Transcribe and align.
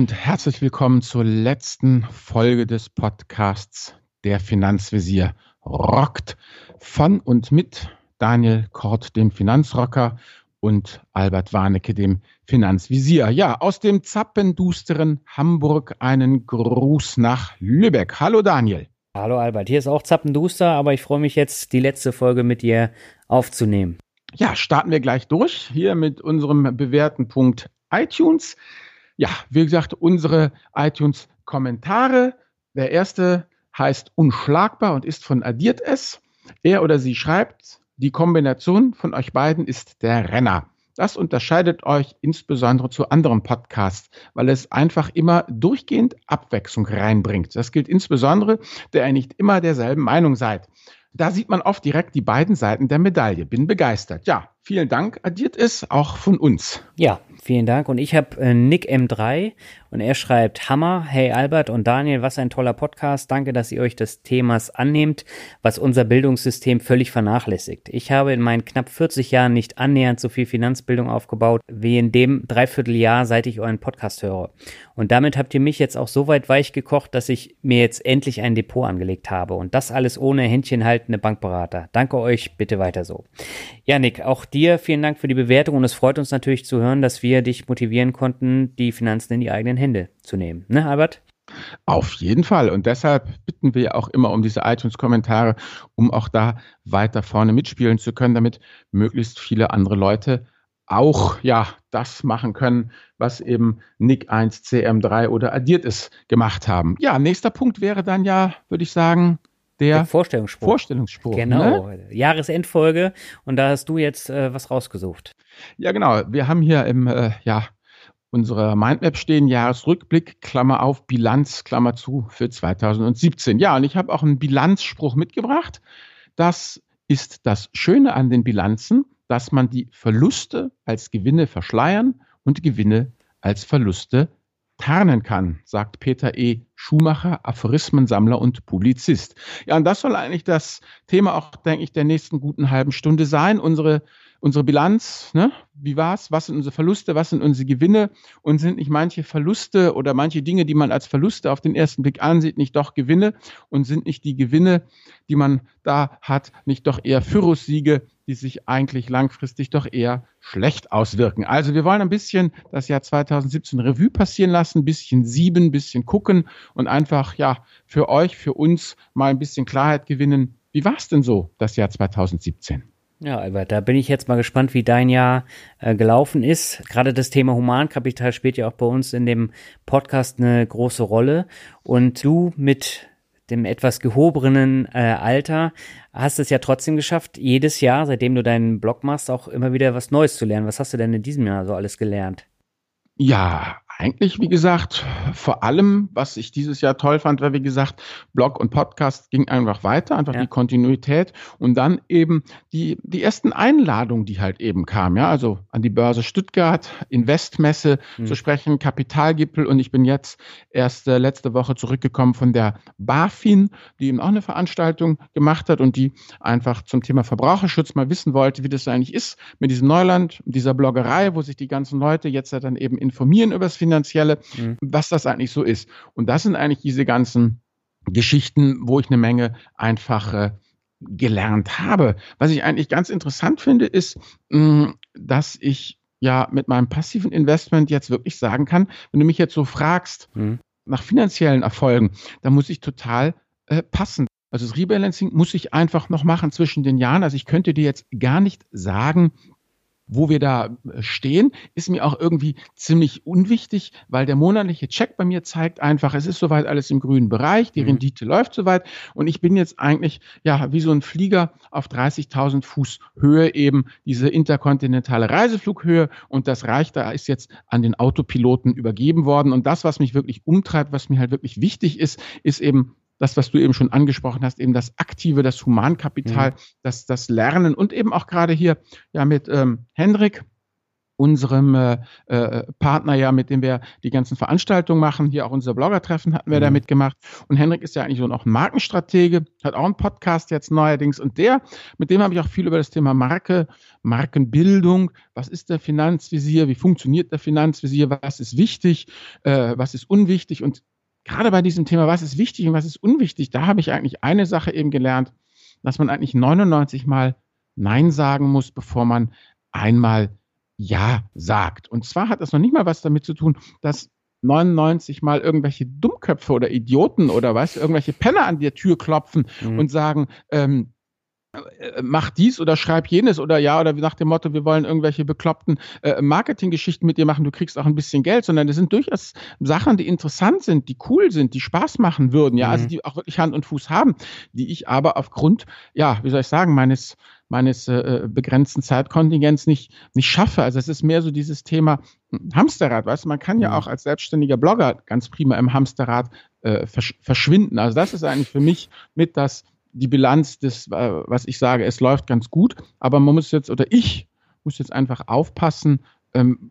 Und 0.00 0.14
herzlich 0.14 0.62
willkommen 0.62 1.02
zur 1.02 1.24
letzten 1.24 2.04
Folge 2.10 2.66
des 2.66 2.88
Podcasts 2.88 3.94
Der 4.24 4.40
Finanzvisier 4.40 5.34
rockt 5.62 6.38
von 6.78 7.20
und 7.20 7.52
mit 7.52 7.90
Daniel 8.16 8.66
Kort, 8.72 9.14
dem 9.14 9.30
Finanzrocker 9.30 10.16
und 10.60 11.02
Albert 11.12 11.52
Warnecke, 11.52 11.92
dem 11.92 12.22
Finanzvisier. 12.46 13.28
Ja, 13.28 13.60
aus 13.60 13.78
dem 13.78 14.02
zappendusteren 14.02 15.20
Hamburg 15.26 15.96
einen 15.98 16.46
Gruß 16.46 17.18
nach 17.18 17.60
Lübeck. 17.60 18.20
Hallo 18.20 18.40
Daniel. 18.40 18.86
Hallo 19.14 19.36
Albert, 19.38 19.68
hier 19.68 19.80
ist 19.80 19.86
auch 19.86 20.02
zappenduster, 20.02 20.70
aber 20.70 20.94
ich 20.94 21.02
freue 21.02 21.20
mich 21.20 21.34
jetzt, 21.34 21.74
die 21.74 21.80
letzte 21.80 22.12
Folge 22.12 22.42
mit 22.42 22.62
dir 22.62 22.90
aufzunehmen. 23.28 23.98
Ja, 24.32 24.56
starten 24.56 24.90
wir 24.90 25.00
gleich 25.00 25.28
durch 25.28 25.68
hier 25.70 25.94
mit 25.94 26.22
unserem 26.22 26.74
bewährten 26.74 27.28
Punkt 27.28 27.68
iTunes 27.92 28.56
ja, 29.20 29.28
wie 29.50 29.64
gesagt, 29.64 29.92
unsere 29.92 30.50
iTunes-Kommentare. 30.74 32.36
Der 32.72 32.90
erste 32.90 33.46
heißt 33.76 34.12
Unschlagbar 34.14 34.94
und 34.94 35.04
ist 35.04 35.26
von 35.26 35.42
Addiert 35.42 35.82
es. 35.82 36.22
Er 36.62 36.82
oder 36.82 36.98
sie 36.98 37.14
schreibt, 37.14 37.80
die 37.98 38.12
Kombination 38.12 38.94
von 38.94 39.12
euch 39.12 39.34
beiden 39.34 39.66
ist 39.66 40.02
der 40.02 40.30
Renner. 40.30 40.70
Das 40.96 41.18
unterscheidet 41.18 41.84
euch 41.84 42.16
insbesondere 42.22 42.88
zu 42.88 43.10
anderen 43.10 43.42
Podcasts, 43.42 44.08
weil 44.32 44.48
es 44.48 44.72
einfach 44.72 45.10
immer 45.12 45.44
durchgehend 45.50 46.16
Abwechslung 46.26 46.86
reinbringt. 46.86 47.54
Das 47.54 47.72
gilt 47.72 47.88
insbesondere, 47.88 48.58
da 48.92 49.06
ihr 49.06 49.12
nicht 49.12 49.34
immer 49.34 49.60
derselben 49.60 50.02
Meinung 50.02 50.34
seid. 50.34 50.66
Da 51.12 51.30
sieht 51.30 51.50
man 51.50 51.60
oft 51.60 51.84
direkt 51.84 52.14
die 52.14 52.22
beiden 52.22 52.54
Seiten 52.54 52.88
der 52.88 52.98
Medaille. 52.98 53.44
Bin 53.44 53.66
begeistert. 53.66 54.26
Ja, 54.26 54.48
vielen 54.62 54.88
Dank. 54.88 55.20
Addiert 55.22 55.56
es 55.56 55.90
auch 55.90 56.16
von 56.16 56.38
uns. 56.38 56.82
Ja, 56.96 57.20
vielen 57.42 57.66
Dank. 57.66 57.88
Und 57.88 57.98
ich 57.98 58.14
habe 58.14 58.40
äh, 58.40 58.54
Nick 58.54 58.90
M3 58.90 59.52
und 59.90 60.00
er 60.00 60.14
schreibt 60.14 60.68
Hammer. 60.68 61.04
Hey 61.08 61.32
Albert 61.32 61.70
und 61.70 61.86
Daniel, 61.86 62.22
was 62.22 62.38
ein 62.38 62.50
toller 62.50 62.72
Podcast. 62.72 63.30
Danke, 63.30 63.52
dass 63.52 63.72
ihr 63.72 63.80
euch 63.80 63.96
des 63.96 64.22
Themas 64.22 64.70
annehmt, 64.70 65.24
was 65.62 65.78
unser 65.78 66.04
Bildungssystem 66.04 66.80
völlig 66.80 67.10
vernachlässigt. 67.10 67.88
Ich 67.88 68.12
habe 68.12 68.32
in 68.32 68.40
meinen 68.40 68.64
knapp 68.64 68.88
40 68.88 69.30
Jahren 69.30 69.52
nicht 69.52 69.78
annähernd 69.78 70.20
so 70.20 70.28
viel 70.28 70.46
Finanzbildung 70.46 71.08
aufgebaut 71.08 71.60
wie 71.66 71.98
in 71.98 72.12
dem 72.12 72.44
Dreivierteljahr, 72.46 73.26
seit 73.26 73.46
ich 73.46 73.60
euren 73.60 73.78
Podcast 73.78 74.22
höre. 74.22 74.50
Und 74.94 75.10
damit 75.10 75.36
habt 75.36 75.54
ihr 75.54 75.60
mich 75.60 75.78
jetzt 75.78 75.96
auch 75.96 76.08
so 76.08 76.28
weit 76.28 76.48
weich 76.48 76.72
gekocht, 76.72 77.14
dass 77.14 77.28
ich 77.28 77.56
mir 77.62 77.80
jetzt 77.80 78.04
endlich 78.04 78.42
ein 78.42 78.54
Depot 78.54 78.86
angelegt 78.86 79.30
habe. 79.30 79.54
Und 79.54 79.74
das 79.74 79.90
alles 79.90 80.18
ohne 80.18 80.42
händchenhaltende 80.42 81.18
Bankberater. 81.18 81.88
Danke 81.92 82.18
euch, 82.18 82.56
bitte 82.56 82.78
weiter 82.78 83.04
so. 83.04 83.24
Ja, 83.84 83.98
Nick, 83.98 84.20
auch 84.20 84.44
dir 84.54 84.78
vielen 84.78 85.02
Dank 85.02 85.18
für 85.18 85.28
die 85.28 85.34
Bewertung 85.34 85.76
und 85.76 85.84
es 85.84 85.92
freut 85.92 86.18
uns 86.18 86.30
natürlich 86.30 86.64
zu 86.64 86.78
hören, 86.78 87.02
dass 87.02 87.22
wir 87.22 87.42
dich 87.42 87.68
motivieren 87.68 88.12
konnten, 88.12 88.74
die 88.76 88.92
Finanzen 88.92 89.34
in 89.34 89.40
die 89.40 89.50
eigenen 89.50 89.76
Hände 89.76 90.08
zu 90.22 90.36
nehmen. 90.36 90.64
Ne, 90.68 90.86
Albert? 90.86 91.22
Auf 91.86 92.12
jeden 92.14 92.44
Fall. 92.44 92.70
Und 92.70 92.86
deshalb 92.86 93.28
bitten 93.46 93.74
wir 93.74 93.94
auch 93.96 94.08
immer 94.08 94.30
um 94.30 94.42
diese 94.42 94.60
iTunes-Kommentare, 94.64 95.56
um 95.94 96.10
auch 96.10 96.28
da 96.28 96.58
weiter 96.84 97.22
vorne 97.22 97.52
mitspielen 97.52 97.98
zu 97.98 98.12
können, 98.12 98.34
damit 98.34 98.60
möglichst 98.92 99.40
viele 99.40 99.70
andere 99.70 99.96
Leute 99.96 100.46
auch 100.86 101.38
ja 101.42 101.68
das 101.90 102.24
machen 102.24 102.52
können, 102.52 102.90
was 103.16 103.40
eben 103.40 103.78
Nick 103.98 104.30
1, 104.30 104.64
CM3 104.64 105.28
oder 105.28 105.54
addiert 105.54 105.84
es 105.84 106.10
gemacht 106.28 106.66
haben. 106.66 106.96
Ja, 106.98 107.18
nächster 107.18 107.50
Punkt 107.50 107.80
wäre 107.80 108.02
dann 108.02 108.24
ja, 108.24 108.54
würde 108.68 108.82
ich 108.82 108.90
sagen, 108.90 109.38
der, 109.80 109.96
der 109.96 110.06
Vorstellungsspruch. 110.06 110.68
Vorstellungsspruch. 110.68 111.34
Genau, 111.34 111.88
ne? 111.88 112.06
Jahresendfolge 112.10 113.12
und 113.44 113.56
da 113.56 113.70
hast 113.70 113.88
du 113.88 113.98
jetzt 113.98 114.30
äh, 114.30 114.54
was 114.54 114.70
rausgesucht. 114.70 115.32
Ja, 115.76 115.92
genau. 115.92 116.22
Wir 116.28 116.46
haben 116.46 116.62
hier 116.62 116.86
im 116.86 117.06
äh, 117.06 117.30
ja 117.44 117.66
unserer 118.30 118.76
Mindmap 118.76 119.16
stehen 119.16 119.48
Jahresrückblick, 119.48 120.40
Klammer 120.40 120.84
auf, 120.84 121.06
Bilanz, 121.08 121.64
Klammer 121.64 121.96
zu 121.96 122.26
für 122.30 122.48
2017. 122.48 123.58
Ja, 123.58 123.76
und 123.76 123.82
ich 123.82 123.96
habe 123.96 124.12
auch 124.12 124.22
einen 124.22 124.38
Bilanzspruch 124.38 125.16
mitgebracht. 125.16 125.80
Das 126.36 126.80
ist 127.08 127.44
das 127.44 127.70
Schöne 127.72 128.14
an 128.14 128.30
den 128.30 128.44
Bilanzen 128.44 129.04
dass 129.30 129.52
man 129.52 129.70
die 129.70 129.88
Verluste 129.92 130.72
als 130.84 131.12
Gewinne 131.12 131.46
verschleiern 131.46 132.20
und 132.42 132.64
Gewinne 132.64 133.12
als 133.40 133.62
Verluste 133.62 134.28
tarnen 134.76 135.22
kann, 135.22 135.60
sagt 135.64 136.00
Peter 136.00 136.36
E. 136.36 136.62
Schumacher, 136.82 137.40
Aphorismensammler 137.42 138.40
und 138.40 138.64
Publizist. 138.64 139.34
Ja, 139.66 139.76
und 139.76 139.84
das 139.84 140.00
soll 140.00 140.16
eigentlich 140.16 140.44
das 140.44 140.80
Thema 141.08 141.34
auch, 141.34 141.54
denke 141.56 141.84
ich, 141.84 141.92
der 141.92 142.04
nächsten 142.04 142.40
guten 142.40 142.70
halben 142.70 142.90
Stunde 142.90 143.26
sein. 143.26 143.60
Unsere 143.60 144.02
unsere 144.40 144.64
Bilanz, 144.64 145.30
ne? 145.34 145.52
wie 145.82 145.96
war's? 145.96 146.30
Was 146.30 146.46
sind 146.46 146.56
unsere 146.56 146.74
Verluste? 146.74 147.14
Was 147.14 147.30
sind 147.30 147.42
unsere 147.42 147.66
Gewinne? 147.66 148.10
Und 148.42 148.58
sind 148.58 148.76
nicht 148.76 148.90
manche 148.90 149.22
Verluste 149.22 149.94
oder 149.94 150.14
manche 150.14 150.42
Dinge, 150.42 150.64
die 150.64 150.74
man 150.74 150.92
als 150.92 151.06
Verluste 151.06 151.52
auf 151.52 151.60
den 151.60 151.74
ersten 151.74 152.02
Blick 152.02 152.22
ansieht, 152.22 152.58
nicht 152.58 152.76
doch 152.76 152.94
Gewinne? 152.94 153.34
Und 153.68 153.84
sind 153.84 154.06
nicht 154.06 154.24
die 154.24 154.36
Gewinne, 154.36 154.82
die 155.28 155.36
man 155.36 155.60
da 155.82 156.18
hat, 156.22 156.52
nicht 156.64 156.86
doch 156.86 157.00
eher 157.02 157.20
Pyrrhussiege, 157.20 158.02
die 158.26 158.34
sich 158.34 158.68
eigentlich 158.68 159.08
langfristig 159.08 159.70
doch 159.70 159.86
eher 159.90 160.24
schlecht 160.38 160.92
auswirken? 160.92 161.44
Also 161.44 161.74
wir 161.74 161.84
wollen 161.84 162.02
ein 162.02 162.10
bisschen 162.10 162.52
das 162.72 162.88
Jahr 162.88 163.02
2017 163.02 163.80
Revue 163.80 164.10
passieren 164.10 164.50
lassen, 164.50 164.80
ein 164.80 164.84
bisschen 164.84 165.24
sieben, 165.24 165.66
ein 165.66 165.70
bisschen 165.70 166.06
gucken 166.06 166.48
und 166.74 166.86
einfach, 166.86 167.34
ja, 167.34 167.64
für 167.86 168.08
euch, 168.08 168.36
für 168.36 168.54
uns 168.54 168.96
mal 169.14 169.30
ein 169.30 169.38
bisschen 169.38 169.66
Klarheit 169.66 170.06
gewinnen. 170.06 170.56
Wie 170.72 170.84
war's 170.84 171.08
denn 171.08 171.22
so, 171.22 171.50
das 171.58 171.76
Jahr 171.76 171.90
2017? 171.90 172.84
Ja, 173.22 173.38
Albert, 173.38 173.70
da 173.70 173.80
bin 173.80 173.96
ich 173.96 174.08
jetzt 174.08 174.28
mal 174.28 174.36
gespannt, 174.36 174.72
wie 174.72 174.82
dein 174.82 175.10
Jahr 175.10 175.44
äh, 175.78 175.94
gelaufen 175.94 176.42
ist. 176.42 176.82
Gerade 176.88 177.12
das 177.12 177.28
Thema 177.28 177.54
Humankapital 177.54 178.32
spielt 178.32 178.56
ja 178.56 178.66
auch 178.66 178.72
bei 178.72 178.86
uns 178.86 179.12
in 179.12 179.26
dem 179.26 179.50
Podcast 179.84 180.38
eine 180.40 180.66
große 180.66 181.02
Rolle. 181.02 181.46
Und 181.82 182.24
du 182.24 182.54
mit 182.56 183.10
dem 183.50 183.66
etwas 183.66 184.00
gehobenen 184.00 184.88
äh, 184.94 185.00
Alter 185.00 185.74
hast 186.14 186.38
es 186.38 186.48
ja 186.48 186.60
trotzdem 186.60 186.96
geschafft, 186.96 187.36
jedes 187.36 187.82
Jahr, 187.82 188.06
seitdem 188.06 188.34
du 188.34 188.42
deinen 188.42 188.80
Blog 188.80 189.04
machst, 189.04 189.30
auch 189.30 189.48
immer 189.48 189.74
wieder 189.74 189.94
was 189.94 190.10
Neues 190.10 190.36
zu 190.36 190.46
lernen. 190.46 190.66
Was 190.66 190.80
hast 190.80 190.94
du 190.94 190.96
denn 190.96 191.12
in 191.12 191.22
diesem 191.22 191.46
Jahr 191.46 191.66
so 191.66 191.74
alles 191.74 191.98
gelernt? 191.98 192.46
Ja, 193.16 193.76
eigentlich, 194.00 194.40
wie 194.40 194.48
gesagt, 194.48 195.04
vor 195.34 195.62
allem, 195.62 196.08
was 196.14 196.38
ich 196.38 196.52
dieses 196.52 196.80
Jahr 196.80 196.96
toll 196.96 197.18
fand, 197.18 197.42
war, 197.42 197.52
wie 197.52 197.60
gesagt, 197.60 198.02
Blog 198.32 198.58
und 198.58 198.70
Podcast 198.70 199.30
ging 199.30 199.48
einfach 199.48 199.84
weiter, 199.84 200.16
einfach 200.16 200.34
ja. 200.34 200.40
die 200.40 200.46
Kontinuität 200.46 201.34
und 201.58 201.74
dann 201.74 202.00
eben 202.08 202.42
die, 202.72 202.96
die 203.02 203.22
ersten 203.22 203.52
Einladungen, 203.52 204.24
die 204.24 204.40
halt 204.40 204.58
eben 204.58 204.86
kamen, 204.86 205.18
ja, 205.18 205.28
also 205.28 205.58
an 205.68 205.82
die 205.82 205.90
Börse 205.90 206.22
Stuttgart, 206.22 206.90
Investmesse 207.10 207.98
mhm. 208.16 208.24
zu 208.24 208.36
sprechen, 208.36 208.78
Kapitalgipfel 208.78 209.66
und 209.66 209.78
ich 209.78 209.90
bin 209.90 210.06
jetzt 210.06 210.40
erst 210.70 211.06
äh, 211.06 211.18
letzte 211.18 211.52
Woche 211.52 211.74
zurückgekommen 211.74 212.32
von 212.32 212.54
der 212.54 212.80
BaFin, 212.96 213.68
die 214.00 214.06
eben 214.06 214.20
auch 214.20 214.28
eine 214.28 214.40
Veranstaltung 214.40 215.18
gemacht 215.34 215.68
hat 215.68 215.82
und 215.82 215.96
die 215.96 216.14
einfach 216.40 216.80
zum 216.82 217.02
Thema 217.02 217.22
Verbraucherschutz 217.22 217.94
mal 217.94 218.08
wissen 218.08 218.32
wollte, 218.32 218.64
wie 218.64 218.70
das 218.70 218.88
eigentlich 218.88 219.12
ist 219.12 219.36
mit 219.58 219.70
diesem 219.70 219.88
Neuland, 219.88 220.42
dieser 220.46 220.72
Bloggerei, 220.72 221.34
wo 221.34 221.42
sich 221.42 221.56
die 221.56 221.68
ganzen 221.68 222.00
Leute 222.00 222.30
jetzt 222.30 222.50
dann 222.54 222.76
eben 222.76 222.96
informieren 222.96 223.52
über 223.52 223.66
das 223.66 223.76
Finanzielle 223.76 223.89
Finanzielle, 223.90 224.38
mhm. 224.56 224.76
was 224.80 225.08
das 225.08 225.26
eigentlich 225.26 225.50
so 225.50 225.62
ist. 225.62 225.88
Und 226.14 226.26
das 226.26 226.44
sind 226.44 226.56
eigentlich 226.56 226.80
diese 226.80 227.04
ganzen 227.04 227.60
Geschichten, 228.06 228.78
wo 228.82 229.00
ich 229.00 229.08
eine 229.08 229.16
Menge 229.16 229.54
einfach 229.74 230.32
äh, 230.32 230.50
gelernt 231.00 231.78
habe. 231.78 232.16
Was 232.38 232.50
ich 232.50 232.62
eigentlich 232.62 232.88
ganz 232.88 233.10
interessant 233.10 233.60
finde, 233.60 233.86
ist, 233.86 234.18
mh, 234.50 234.58
mm, 234.58 234.94
dass 235.14 235.58
ich 235.60 235.98
ja 236.20 236.48
mit 236.52 236.68
meinem 236.68 236.88
passiven 236.88 237.32
Investment 237.32 237.90
jetzt 237.90 238.10
wirklich 238.10 238.38
sagen 238.38 238.64
kann, 238.64 238.88
wenn 239.10 239.20
du 239.20 239.26
mich 239.26 239.38
jetzt 239.38 239.54
so 239.54 239.64
fragst 239.64 240.28
mhm. 240.34 240.60
nach 240.84 241.02
finanziellen 241.02 241.62
Erfolgen, 241.62 242.12
da 242.42 242.50
muss 242.50 242.68
ich 242.70 242.80
total 242.80 243.34
äh, 243.66 243.82
passen. 243.82 244.26
Also 244.50 244.66
das 244.66 244.76
Rebalancing 244.76 245.30
muss 245.32 245.54
ich 245.54 245.72
einfach 245.72 246.08
noch 246.08 246.24
machen 246.24 246.52
zwischen 246.52 246.82
den 246.82 246.98
Jahren. 246.98 247.22
Also 247.22 247.36
ich 247.36 247.46
könnte 247.46 247.72
dir 247.72 247.84
jetzt 247.84 248.06
gar 248.18 248.40
nicht 248.40 248.66
sagen, 248.70 249.32
wo 250.10 250.28
wir 250.28 250.38
da 250.38 250.76
äh, 250.92 251.02
stehen, 251.02 251.52
ist 251.74 251.88
mir 251.88 252.04
auch 252.04 252.18
irgendwie 252.18 252.56
ziemlich 252.74 253.26
unwichtig, 253.26 253.92
weil 254.08 254.26
der 254.26 254.36
monatliche 254.36 254.88
Check 254.88 255.16
bei 255.16 255.24
mir 255.24 255.42
zeigt 255.42 255.80
einfach, 255.80 256.14
es 256.14 256.26
ist 256.26 256.38
soweit 256.38 256.66
alles 256.66 256.90
im 256.90 257.00
grünen 257.00 257.28
Bereich, 257.28 257.72
die 257.72 257.82
mhm. 257.82 257.88
Rendite 257.88 258.24
läuft 258.24 258.54
soweit 258.54 258.86
und 259.14 259.28
ich 259.28 259.40
bin 259.40 259.56
jetzt 259.56 259.78
eigentlich 259.78 260.20
ja 260.44 260.72
wie 260.72 260.80
so 260.80 260.90
ein 260.90 261.02
Flieger 261.02 261.52
auf 261.70 261.88
30.000 261.88 262.64
Fuß 262.64 262.98
Höhe 263.18 263.54
eben 263.54 263.84
diese 264.04 264.28
interkontinentale 264.28 265.30
Reiseflughöhe 265.30 266.10
und 266.28 266.48
das 266.48 266.64
reicht, 266.66 266.96
da 266.96 267.10
ist 267.12 267.28
jetzt 267.28 267.50
an 267.66 267.82
den 267.82 267.94
Autopiloten 267.94 268.74
übergeben 268.74 269.24
worden 269.24 269.52
und 269.52 269.66
das, 269.66 269.84
was 269.84 270.00
mich 270.00 270.14
wirklich 270.14 270.42
umtreibt, 270.44 270.92
was 270.92 271.08
mir 271.08 271.18
halt 271.18 271.30
wirklich 271.30 271.60
wichtig 271.60 272.00
ist, 272.00 272.20
ist 272.42 272.60
eben 272.60 272.96
das, 273.20 273.36
was 273.36 273.50
du 273.50 273.58
eben 273.58 273.74
schon 273.74 273.92
angesprochen 273.92 274.44
hast, 274.44 274.58
eben 274.58 274.72
das 274.72 274.98
Aktive, 274.98 275.42
das 275.42 275.64
Humankapital, 275.64 276.50
mhm. 276.50 276.54
das, 276.82 277.06
das 277.06 277.28
Lernen 277.28 277.74
und 277.74 277.92
eben 277.92 278.12
auch 278.12 278.26
gerade 278.26 278.52
hier 278.52 278.78
ja 279.12 279.24
mit 279.24 279.48
ähm, 279.48 279.86
Hendrik 279.92 280.42
unserem 281.20 281.74
äh, 281.74 281.98
äh, 282.26 282.62
Partner 282.78 283.12
ja, 283.12 283.30
mit 283.30 283.50
dem 283.50 283.60
wir 283.60 283.82
die 284.02 284.08
ganzen 284.08 284.38
Veranstaltungen 284.38 285.00
machen. 285.00 285.26
Hier 285.30 285.44
auch 285.44 285.50
unser 285.50 285.74
Blogger-Treffen 285.74 286.32
hatten 286.32 286.50
wir 286.50 286.56
mhm. 286.56 286.62
da 286.62 286.70
mitgemacht. 286.70 287.16
Und 287.46 287.58
Henrik 287.58 287.82
ist 287.82 287.94
ja 287.94 288.02
eigentlich 288.02 288.20
so 288.20 288.26
noch 288.26 288.46
ein 288.46 288.50
Markenstratege, 288.50 289.44
hat 289.62 289.74
auch 289.74 289.84
einen 289.84 289.96
Podcast 289.96 290.50
jetzt 290.50 290.70
neuerdings. 290.70 291.20
Und 291.20 291.36
der, 291.36 291.60
mit 291.98 292.08
dem 292.08 292.22
habe 292.22 292.32
ich 292.32 292.40
auch 292.40 292.48
viel 292.48 292.66
über 292.66 292.78
das 292.78 292.88
Thema 292.88 293.12
Marke, 293.12 293.66
Markenbildung. 294.02 295.10
Was 295.34 295.48
ist 295.48 295.68
der 295.68 295.78
Finanzvisier? 295.78 296.68
Wie 296.68 296.74
funktioniert 296.74 297.30
der 297.32 297.38
Finanzvisier? 297.38 298.08
Was 298.22 298.40
ist 298.40 298.56
wichtig? 298.56 299.06
Äh, 299.42 299.74
was 299.76 299.92
ist 299.92 300.08
unwichtig? 300.08 300.62
Und 300.62 300.82
gerade 301.30 301.50
bei 301.50 301.62
diesem 301.62 301.84
Thema, 301.84 302.06
was 302.06 302.22
ist 302.22 302.38
wichtig 302.38 302.66
und 302.66 302.74
was 302.74 302.84
ist 302.84 302.96
unwichtig, 302.96 303.50
da 303.50 303.66
habe 303.66 303.80
ich 303.80 303.92
eigentlich 303.92 304.22
eine 304.22 304.46
Sache 304.46 304.74
eben 304.74 304.90
gelernt, 304.90 305.32
dass 305.82 305.98
man 305.98 306.10
eigentlich 306.10 306.34
99 306.34 307.06
Mal 307.06 307.36
Nein 307.76 308.10
sagen 308.10 308.48
muss, 308.50 308.72
bevor 308.72 309.04
man 309.04 309.32
einmal 309.70 310.36
ja 310.76 311.22
sagt. 311.34 311.88
Und 311.88 312.04
zwar 312.04 312.28
hat 312.28 312.40
das 312.40 312.52
noch 312.52 312.58
nicht 312.58 312.74
mal 312.74 312.84
was 312.84 313.00
damit 313.00 313.24
zu 313.24 313.34
tun, 313.34 313.56
dass 313.80 314.10
99 314.42 315.22
mal 315.22 315.40
irgendwelche 315.40 315.86
Dummköpfe 315.86 316.52
oder 316.52 316.70
Idioten 316.70 317.30
oder 317.30 317.54
was, 317.54 317.76
irgendwelche 317.76 318.12
Penner 318.12 318.46
an 318.46 318.58
der 318.58 318.74
Tür 318.74 318.98
klopfen 318.98 319.46
mhm. 319.60 319.78
und 319.78 319.90
sagen, 319.90 320.26
ähm, 320.50 320.88
äh, 320.90 320.99
mach 322.02 322.30
dies 322.30 322.60
oder 322.60 322.76
schreib 322.76 323.06
jenes 323.08 323.38
oder 323.38 323.58
ja, 323.58 323.80
oder 323.80 323.92
nach 323.92 324.14
dem 324.14 324.28
Motto, 324.28 324.52
wir 324.52 324.64
wollen 324.64 324.84
irgendwelche 324.84 325.24
bekloppten 325.24 325.78
äh, 326.02 326.20
Marketinggeschichten 326.20 327.06
mit 327.06 327.18
dir 327.18 327.26
machen, 327.26 327.44
du 327.44 327.50
kriegst 327.50 327.78
auch 327.78 327.86
ein 327.86 327.94
bisschen 327.94 328.22
Geld, 328.22 328.44
sondern 328.44 328.68
es 328.68 328.76
sind 328.76 328.92
durchaus 328.92 329.32
Sachen, 329.60 329.96
die 329.96 330.06
interessant 330.06 330.62
sind, 330.62 330.88
die 330.88 330.96
cool 331.08 331.30
sind, 331.30 331.54
die 331.54 331.60
Spaß 331.60 331.98
machen 331.98 332.32
würden, 332.32 332.56
ja, 332.56 332.68
also 332.68 332.82
mhm. 332.82 332.84
also 332.84 332.88
die 332.88 333.04
auch 333.04 333.16
wirklich 333.16 333.38
Hand 333.38 333.54
und 333.54 333.64
Fuß 333.64 333.90
haben, 333.90 334.14
die 334.52 334.70
ich 334.70 334.88
aber 334.88 335.16
aufgrund, 335.16 335.66
ja, 335.94 336.18
wie 336.22 336.30
soll 336.30 336.40
ich 336.40 336.48
sagen, 336.48 336.74
meines 336.74 337.16
meines 337.50 337.88
äh, 337.88 337.94
äh, 337.94 338.28
begrenzten 338.28 338.80
Zeitkontingents 338.80 339.66
nicht, 339.66 339.92
nicht 340.14 340.30
schaffe. 340.30 340.62
Also 340.62 340.78
es 340.78 340.88
ist 340.88 341.02
mehr 341.02 341.20
so 341.20 341.32
dieses 341.32 341.64
Thema 341.64 342.00
hm, 342.30 342.50
Hamsterrad, 342.54 343.04
weißt 343.06 343.24
du, 343.24 343.28
man 343.28 343.40
kann 343.40 343.60
ja 343.60 343.70
mhm. 343.70 343.74
auch 343.74 343.86
als 343.88 344.04
selbstständiger 344.04 344.56
Blogger 344.56 345.02
ganz 345.04 345.28
prima 345.28 345.56
im 345.58 345.72
Hamsterrad 345.72 346.30
äh, 346.62 346.86
versch 346.86 347.14
verschwinden. 347.20 347.78
Also 347.78 347.96
das 347.96 348.14
ist 348.14 348.22
eigentlich 348.22 348.48
für 348.48 348.60
mich 348.60 348.88
mit 349.14 349.36
das 349.36 349.64
die 349.92 350.08
Bilanz 350.08 350.58
des, 350.58 350.86
äh, 350.88 351.22
was 351.26 351.46
ich 351.46 351.58
sage, 351.58 351.84
es 351.84 352.00
läuft 352.00 352.26
ganz 352.26 352.50
gut, 352.50 352.74
aber 352.98 353.20
man 353.20 353.34
muss 353.34 353.50
jetzt, 353.50 353.70
oder 353.70 353.86
ich 353.90 354.28
muss 354.64 354.78
jetzt 354.78 354.92
einfach 354.92 355.22
aufpassen, 355.26 356.00
ähm, 356.34 356.70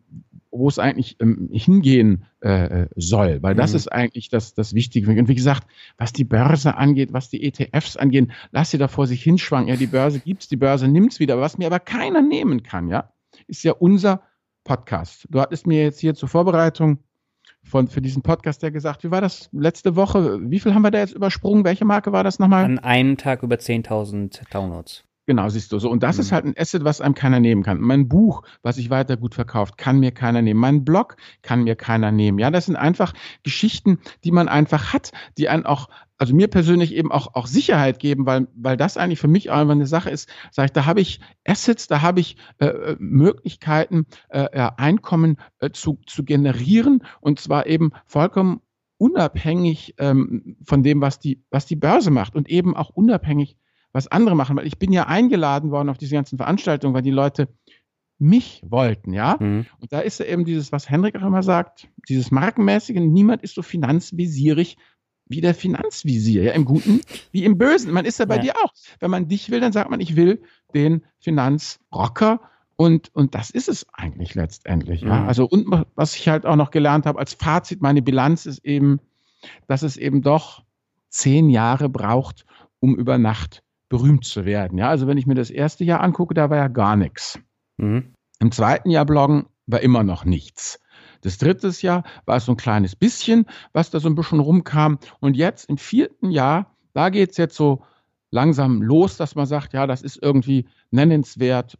wo 0.50 0.68
es 0.68 0.78
eigentlich 0.78 1.16
ähm, 1.20 1.48
hingehen 1.52 2.24
äh, 2.40 2.86
soll, 2.96 3.42
weil 3.42 3.54
das 3.54 3.70
mhm. 3.70 3.76
ist 3.76 3.92
eigentlich 3.92 4.28
das, 4.30 4.54
das 4.54 4.74
Wichtige. 4.74 5.10
Und 5.10 5.28
wie 5.28 5.34
gesagt, 5.34 5.66
was 5.96 6.12
die 6.12 6.24
Börse 6.24 6.76
angeht, 6.76 7.12
was 7.12 7.30
die 7.30 7.44
ETFs 7.44 7.96
angehen, 7.96 8.32
lass 8.50 8.70
sie 8.70 8.78
da 8.78 8.88
vor 8.88 9.06
sich 9.06 9.22
hinschwanken. 9.22 9.68
Ja, 9.68 9.76
die 9.76 9.86
Börse 9.86 10.18
gibt's, 10.18 10.48
die 10.48 10.56
Börse 10.56 10.88
nimmt's 10.88 11.20
wieder. 11.20 11.40
Was 11.40 11.58
mir 11.58 11.66
aber 11.66 11.78
keiner 11.78 12.22
nehmen 12.22 12.62
kann, 12.62 12.88
ja, 12.88 13.12
ist 13.46 13.62
ja 13.62 13.72
unser 13.72 14.22
Podcast. 14.64 15.26
Du 15.30 15.40
hattest 15.40 15.66
mir 15.66 15.84
jetzt 15.84 16.00
hier 16.00 16.14
zur 16.14 16.28
Vorbereitung 16.28 16.98
von, 17.62 17.88
für 17.88 18.00
diesen 18.00 18.22
Podcast 18.22 18.62
ja 18.62 18.70
gesagt, 18.70 19.04
wie 19.04 19.10
war 19.10 19.20
das 19.20 19.48
letzte 19.52 19.96
Woche? 19.96 20.40
Wie 20.42 20.60
viel 20.60 20.74
haben 20.74 20.82
wir 20.82 20.90
da 20.90 20.98
jetzt 20.98 21.14
übersprungen? 21.14 21.64
Welche 21.64 21.84
Marke 21.84 22.12
war 22.12 22.24
das 22.24 22.38
nochmal? 22.38 22.64
An 22.64 22.78
einem 22.78 23.16
Tag 23.16 23.42
über 23.42 23.56
10.000 23.56 24.50
Downloads. 24.50 25.04
Genau, 25.30 25.48
siehst 25.48 25.70
du 25.70 25.78
so. 25.78 25.88
Und 25.88 26.02
das 26.02 26.16
mhm. 26.16 26.22
ist 26.22 26.32
halt 26.32 26.44
ein 26.44 26.54
Asset, 26.58 26.82
was 26.82 27.00
einem 27.00 27.14
keiner 27.14 27.38
nehmen 27.38 27.62
kann. 27.62 27.80
Mein 27.80 28.08
Buch, 28.08 28.42
was 28.62 28.74
sich 28.74 28.90
weiter 28.90 29.16
gut 29.16 29.36
verkauft, 29.36 29.78
kann 29.78 30.00
mir 30.00 30.10
keiner 30.10 30.42
nehmen. 30.42 30.58
Mein 30.58 30.84
Blog 30.84 31.16
kann 31.42 31.62
mir 31.62 31.76
keiner 31.76 32.10
nehmen. 32.10 32.40
Ja, 32.40 32.50
das 32.50 32.66
sind 32.66 32.74
einfach 32.74 33.12
Geschichten, 33.44 34.00
die 34.24 34.32
man 34.32 34.48
einfach 34.48 34.92
hat, 34.92 35.12
die 35.38 35.48
einen 35.48 35.66
auch, 35.66 35.88
also 36.18 36.34
mir 36.34 36.48
persönlich 36.48 36.92
eben 36.96 37.12
auch, 37.12 37.36
auch 37.36 37.46
Sicherheit 37.46 38.00
geben, 38.00 38.26
weil, 38.26 38.48
weil 38.56 38.76
das 38.76 38.96
eigentlich 38.96 39.20
für 39.20 39.28
mich 39.28 39.52
einfach 39.52 39.70
eine 39.70 39.86
Sache 39.86 40.10
ist, 40.10 40.28
sage 40.50 40.66
ich, 40.66 40.72
da 40.72 40.84
habe 40.84 41.00
ich 41.00 41.20
Assets, 41.46 41.86
da 41.86 42.02
habe 42.02 42.18
ich 42.18 42.36
äh, 42.58 42.66
äh 42.66 42.96
Möglichkeiten, 42.98 44.06
äh, 44.30 44.48
Einkommen 44.78 45.36
äh, 45.60 45.70
zu, 45.70 46.00
zu 46.08 46.24
generieren 46.24 47.04
und 47.20 47.38
zwar 47.38 47.68
eben 47.68 47.92
vollkommen 48.04 48.62
unabhängig 48.98 49.94
ähm, 49.98 50.56
von 50.64 50.82
dem, 50.82 51.00
was 51.00 51.20
die, 51.20 51.44
was 51.50 51.66
die 51.66 51.76
Börse 51.76 52.10
macht 52.10 52.34
und 52.34 52.50
eben 52.50 52.76
auch 52.76 52.90
unabhängig 52.90 53.56
was 53.92 54.06
andere 54.08 54.36
machen, 54.36 54.56
weil 54.56 54.66
ich 54.66 54.78
bin 54.78 54.92
ja 54.92 55.06
eingeladen 55.06 55.70
worden 55.70 55.88
auf 55.88 55.98
diese 55.98 56.14
ganzen 56.14 56.36
Veranstaltungen, 56.36 56.94
weil 56.94 57.02
die 57.02 57.10
Leute 57.10 57.48
mich 58.18 58.62
wollten, 58.68 59.12
ja. 59.12 59.36
Mhm. 59.40 59.66
Und 59.80 59.92
da 59.92 60.00
ist 60.00 60.20
ja 60.20 60.26
eben 60.26 60.44
dieses, 60.44 60.72
was 60.72 60.90
Henrik 60.90 61.16
auch 61.16 61.26
immer 61.26 61.42
sagt, 61.42 61.88
dieses 62.08 62.30
Markenmäßige, 62.30 62.96
niemand 62.96 63.42
ist 63.42 63.54
so 63.54 63.62
finanzvisierig 63.62 64.76
wie 65.26 65.40
der 65.40 65.54
Finanzvisier, 65.54 66.42
ja, 66.42 66.52
im 66.52 66.64
Guten 66.64 67.00
wie 67.32 67.44
im 67.44 67.56
Bösen. 67.56 67.92
Man 67.92 68.04
ist 68.04 68.18
ja 68.18 68.26
bei 68.26 68.36
ja. 68.36 68.42
dir 68.42 68.56
auch. 68.56 68.72
Wenn 68.98 69.10
man 69.10 69.28
dich 69.28 69.50
will, 69.50 69.60
dann 69.60 69.72
sagt 69.72 69.90
man, 69.90 70.00
ich 70.00 70.16
will 70.16 70.42
den 70.74 71.02
Finanzrocker 71.18 72.40
und, 72.76 73.14
und 73.14 73.34
das 73.34 73.50
ist 73.50 73.68
es 73.68 73.86
eigentlich 73.92 74.34
letztendlich, 74.34 75.02
ja. 75.02 75.20
Mhm. 75.20 75.28
Also, 75.28 75.46
und 75.46 75.84
was 75.94 76.14
ich 76.14 76.28
halt 76.28 76.46
auch 76.46 76.56
noch 76.56 76.70
gelernt 76.70 77.06
habe 77.06 77.18
als 77.18 77.34
Fazit, 77.34 77.80
meine 77.80 78.02
Bilanz 78.02 78.44
ist 78.44 78.64
eben, 78.64 79.00
dass 79.66 79.82
es 79.82 79.96
eben 79.96 80.20
doch 80.20 80.62
zehn 81.08 81.48
Jahre 81.48 81.88
braucht, 81.88 82.44
um 82.80 82.96
über 82.96 83.18
Nacht 83.18 83.62
berühmt 83.90 84.24
zu 84.24 84.46
werden. 84.46 84.78
Ja, 84.78 84.88
also 84.88 85.06
wenn 85.06 85.18
ich 85.18 85.26
mir 85.26 85.34
das 85.34 85.50
erste 85.50 85.84
Jahr 85.84 86.00
angucke, 86.00 86.32
da 86.32 86.48
war 86.48 86.56
ja 86.56 86.68
gar 86.68 86.96
nichts. 86.96 87.38
Mhm. 87.76 88.14
Im 88.38 88.52
zweiten 88.52 88.88
Jahr 88.88 89.04
bloggen 89.04 89.44
war 89.66 89.80
immer 89.80 90.02
noch 90.02 90.24
nichts. 90.24 90.80
Das 91.20 91.36
dritte 91.36 91.68
Jahr 91.68 92.04
war 92.24 92.36
es 92.36 92.46
so 92.46 92.52
ein 92.52 92.56
kleines 92.56 92.96
bisschen, 92.96 93.44
was 93.74 93.90
da 93.90 94.00
so 94.00 94.08
ein 94.08 94.14
bisschen 94.14 94.40
rumkam. 94.40 94.98
Und 95.20 95.36
jetzt 95.36 95.68
im 95.68 95.76
vierten 95.76 96.30
Jahr, 96.30 96.74
da 96.94 97.10
geht 97.10 97.32
es 97.32 97.36
jetzt 97.36 97.56
so 97.56 97.82
langsam 98.30 98.80
los, 98.80 99.18
dass 99.18 99.34
man 99.34 99.44
sagt, 99.44 99.74
ja, 99.74 99.86
das 99.86 100.00
ist 100.00 100.22
irgendwie 100.22 100.66
nennenswert 100.90 101.76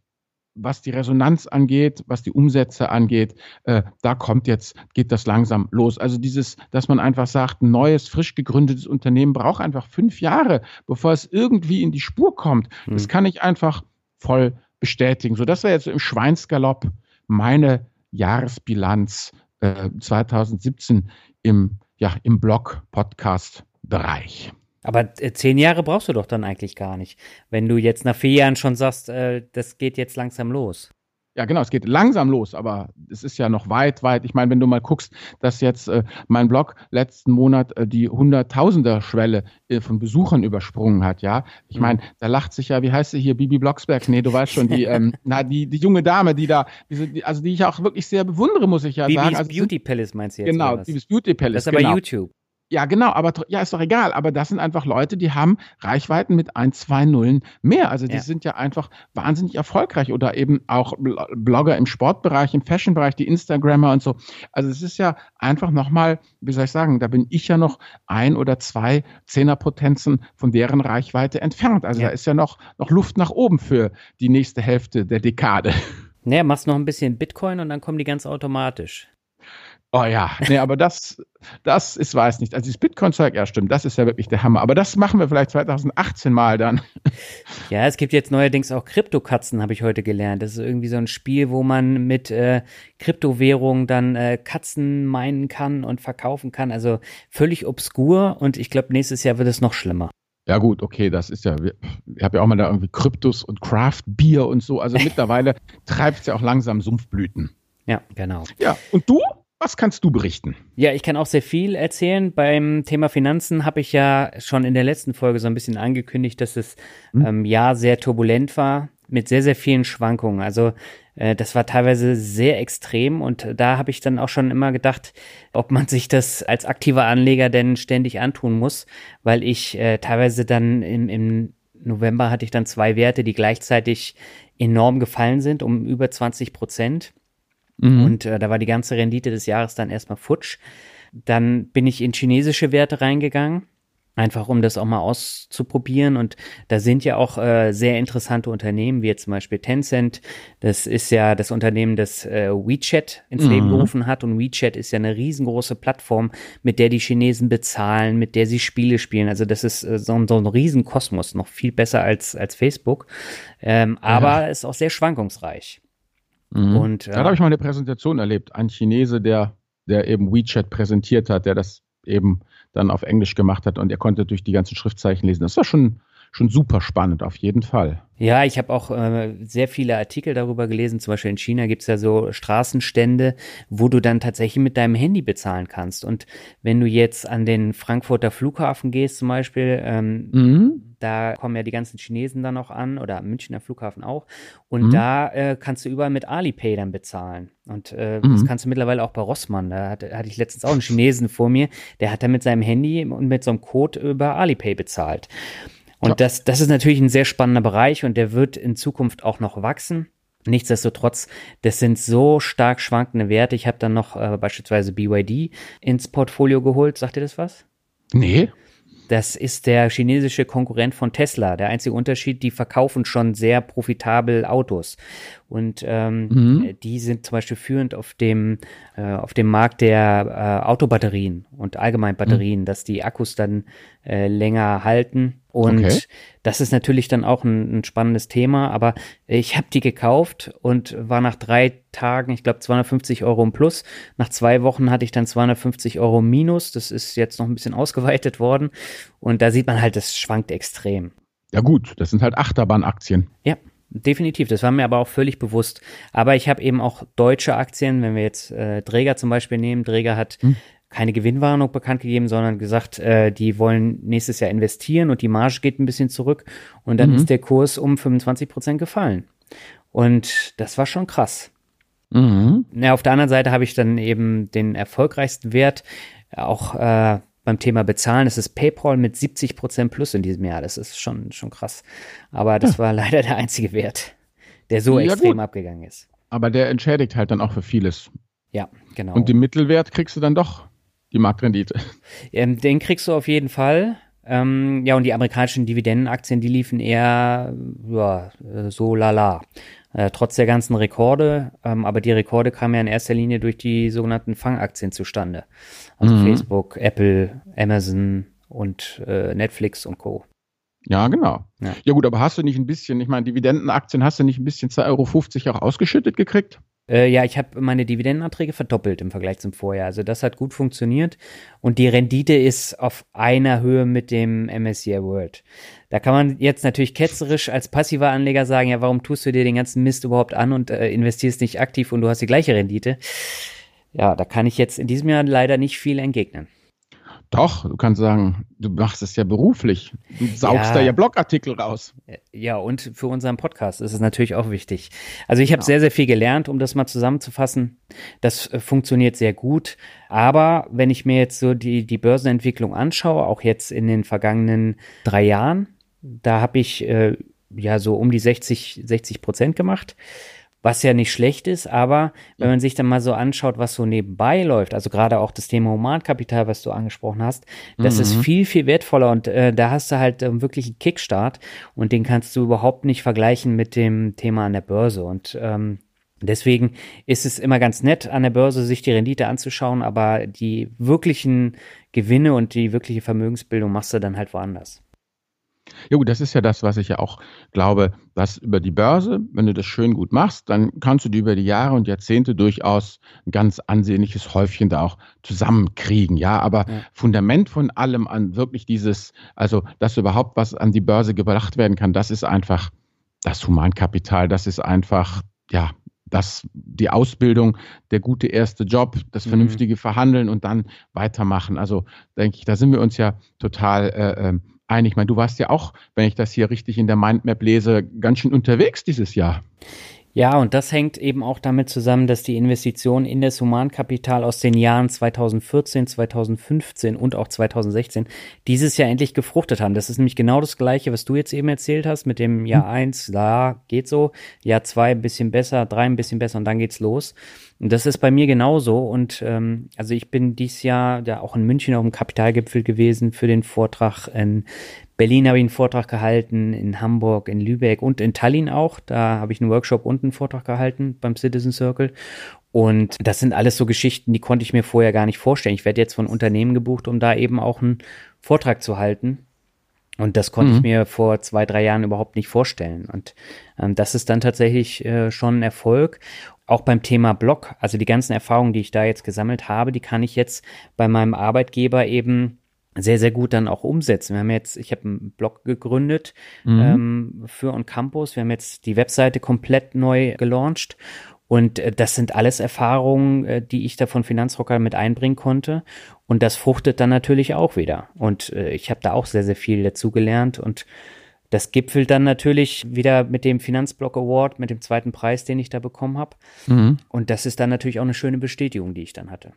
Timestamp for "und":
63.91-64.05, 77.59-77.69, 95.83-96.01, 98.41-98.59, 103.43-103.61, 104.47-104.63, 108.93-109.09, 123.21-123.47, 138.05-138.27, 146.17-146.37, 154.23-154.39, 166.77-167.09, 173.79-173.91, 186.05-186.27, 194.69-194.89, 197.67-197.95, 203.03-203.29, 206.01-206.11, 208.05-208.17, 225.49-225.85, 231.51-231.77, 235.53-235.85, 240.63-240.97, 249.19-249.43, 265.11-265.23, 266.85-266.99, 269.93-270.61, 289.15-289.29, 294.97-295.05, 308.49-309.03, 309.87-309.99, 321.61-321.79, 330.53-330.71, 331.93-332.01, 342.57-342.91, 369.11-369.27, 371.75-371.93, 375.05-375.39, 382.35-382.55, 391.75-391.89, 410.29-410.45, 420.39-420.55, 426.97-427.15, 436.39-436.45, 437.61-437.71, 438.79-439.23, 447.81-448.03, 449.87-450.03, 452.53-452.97, 459.97-460.19, 462.85-463.15, 481.29-481.61, 486.09-486.25, 487.95-488.33, 490.41-490.67, 496.89-497.11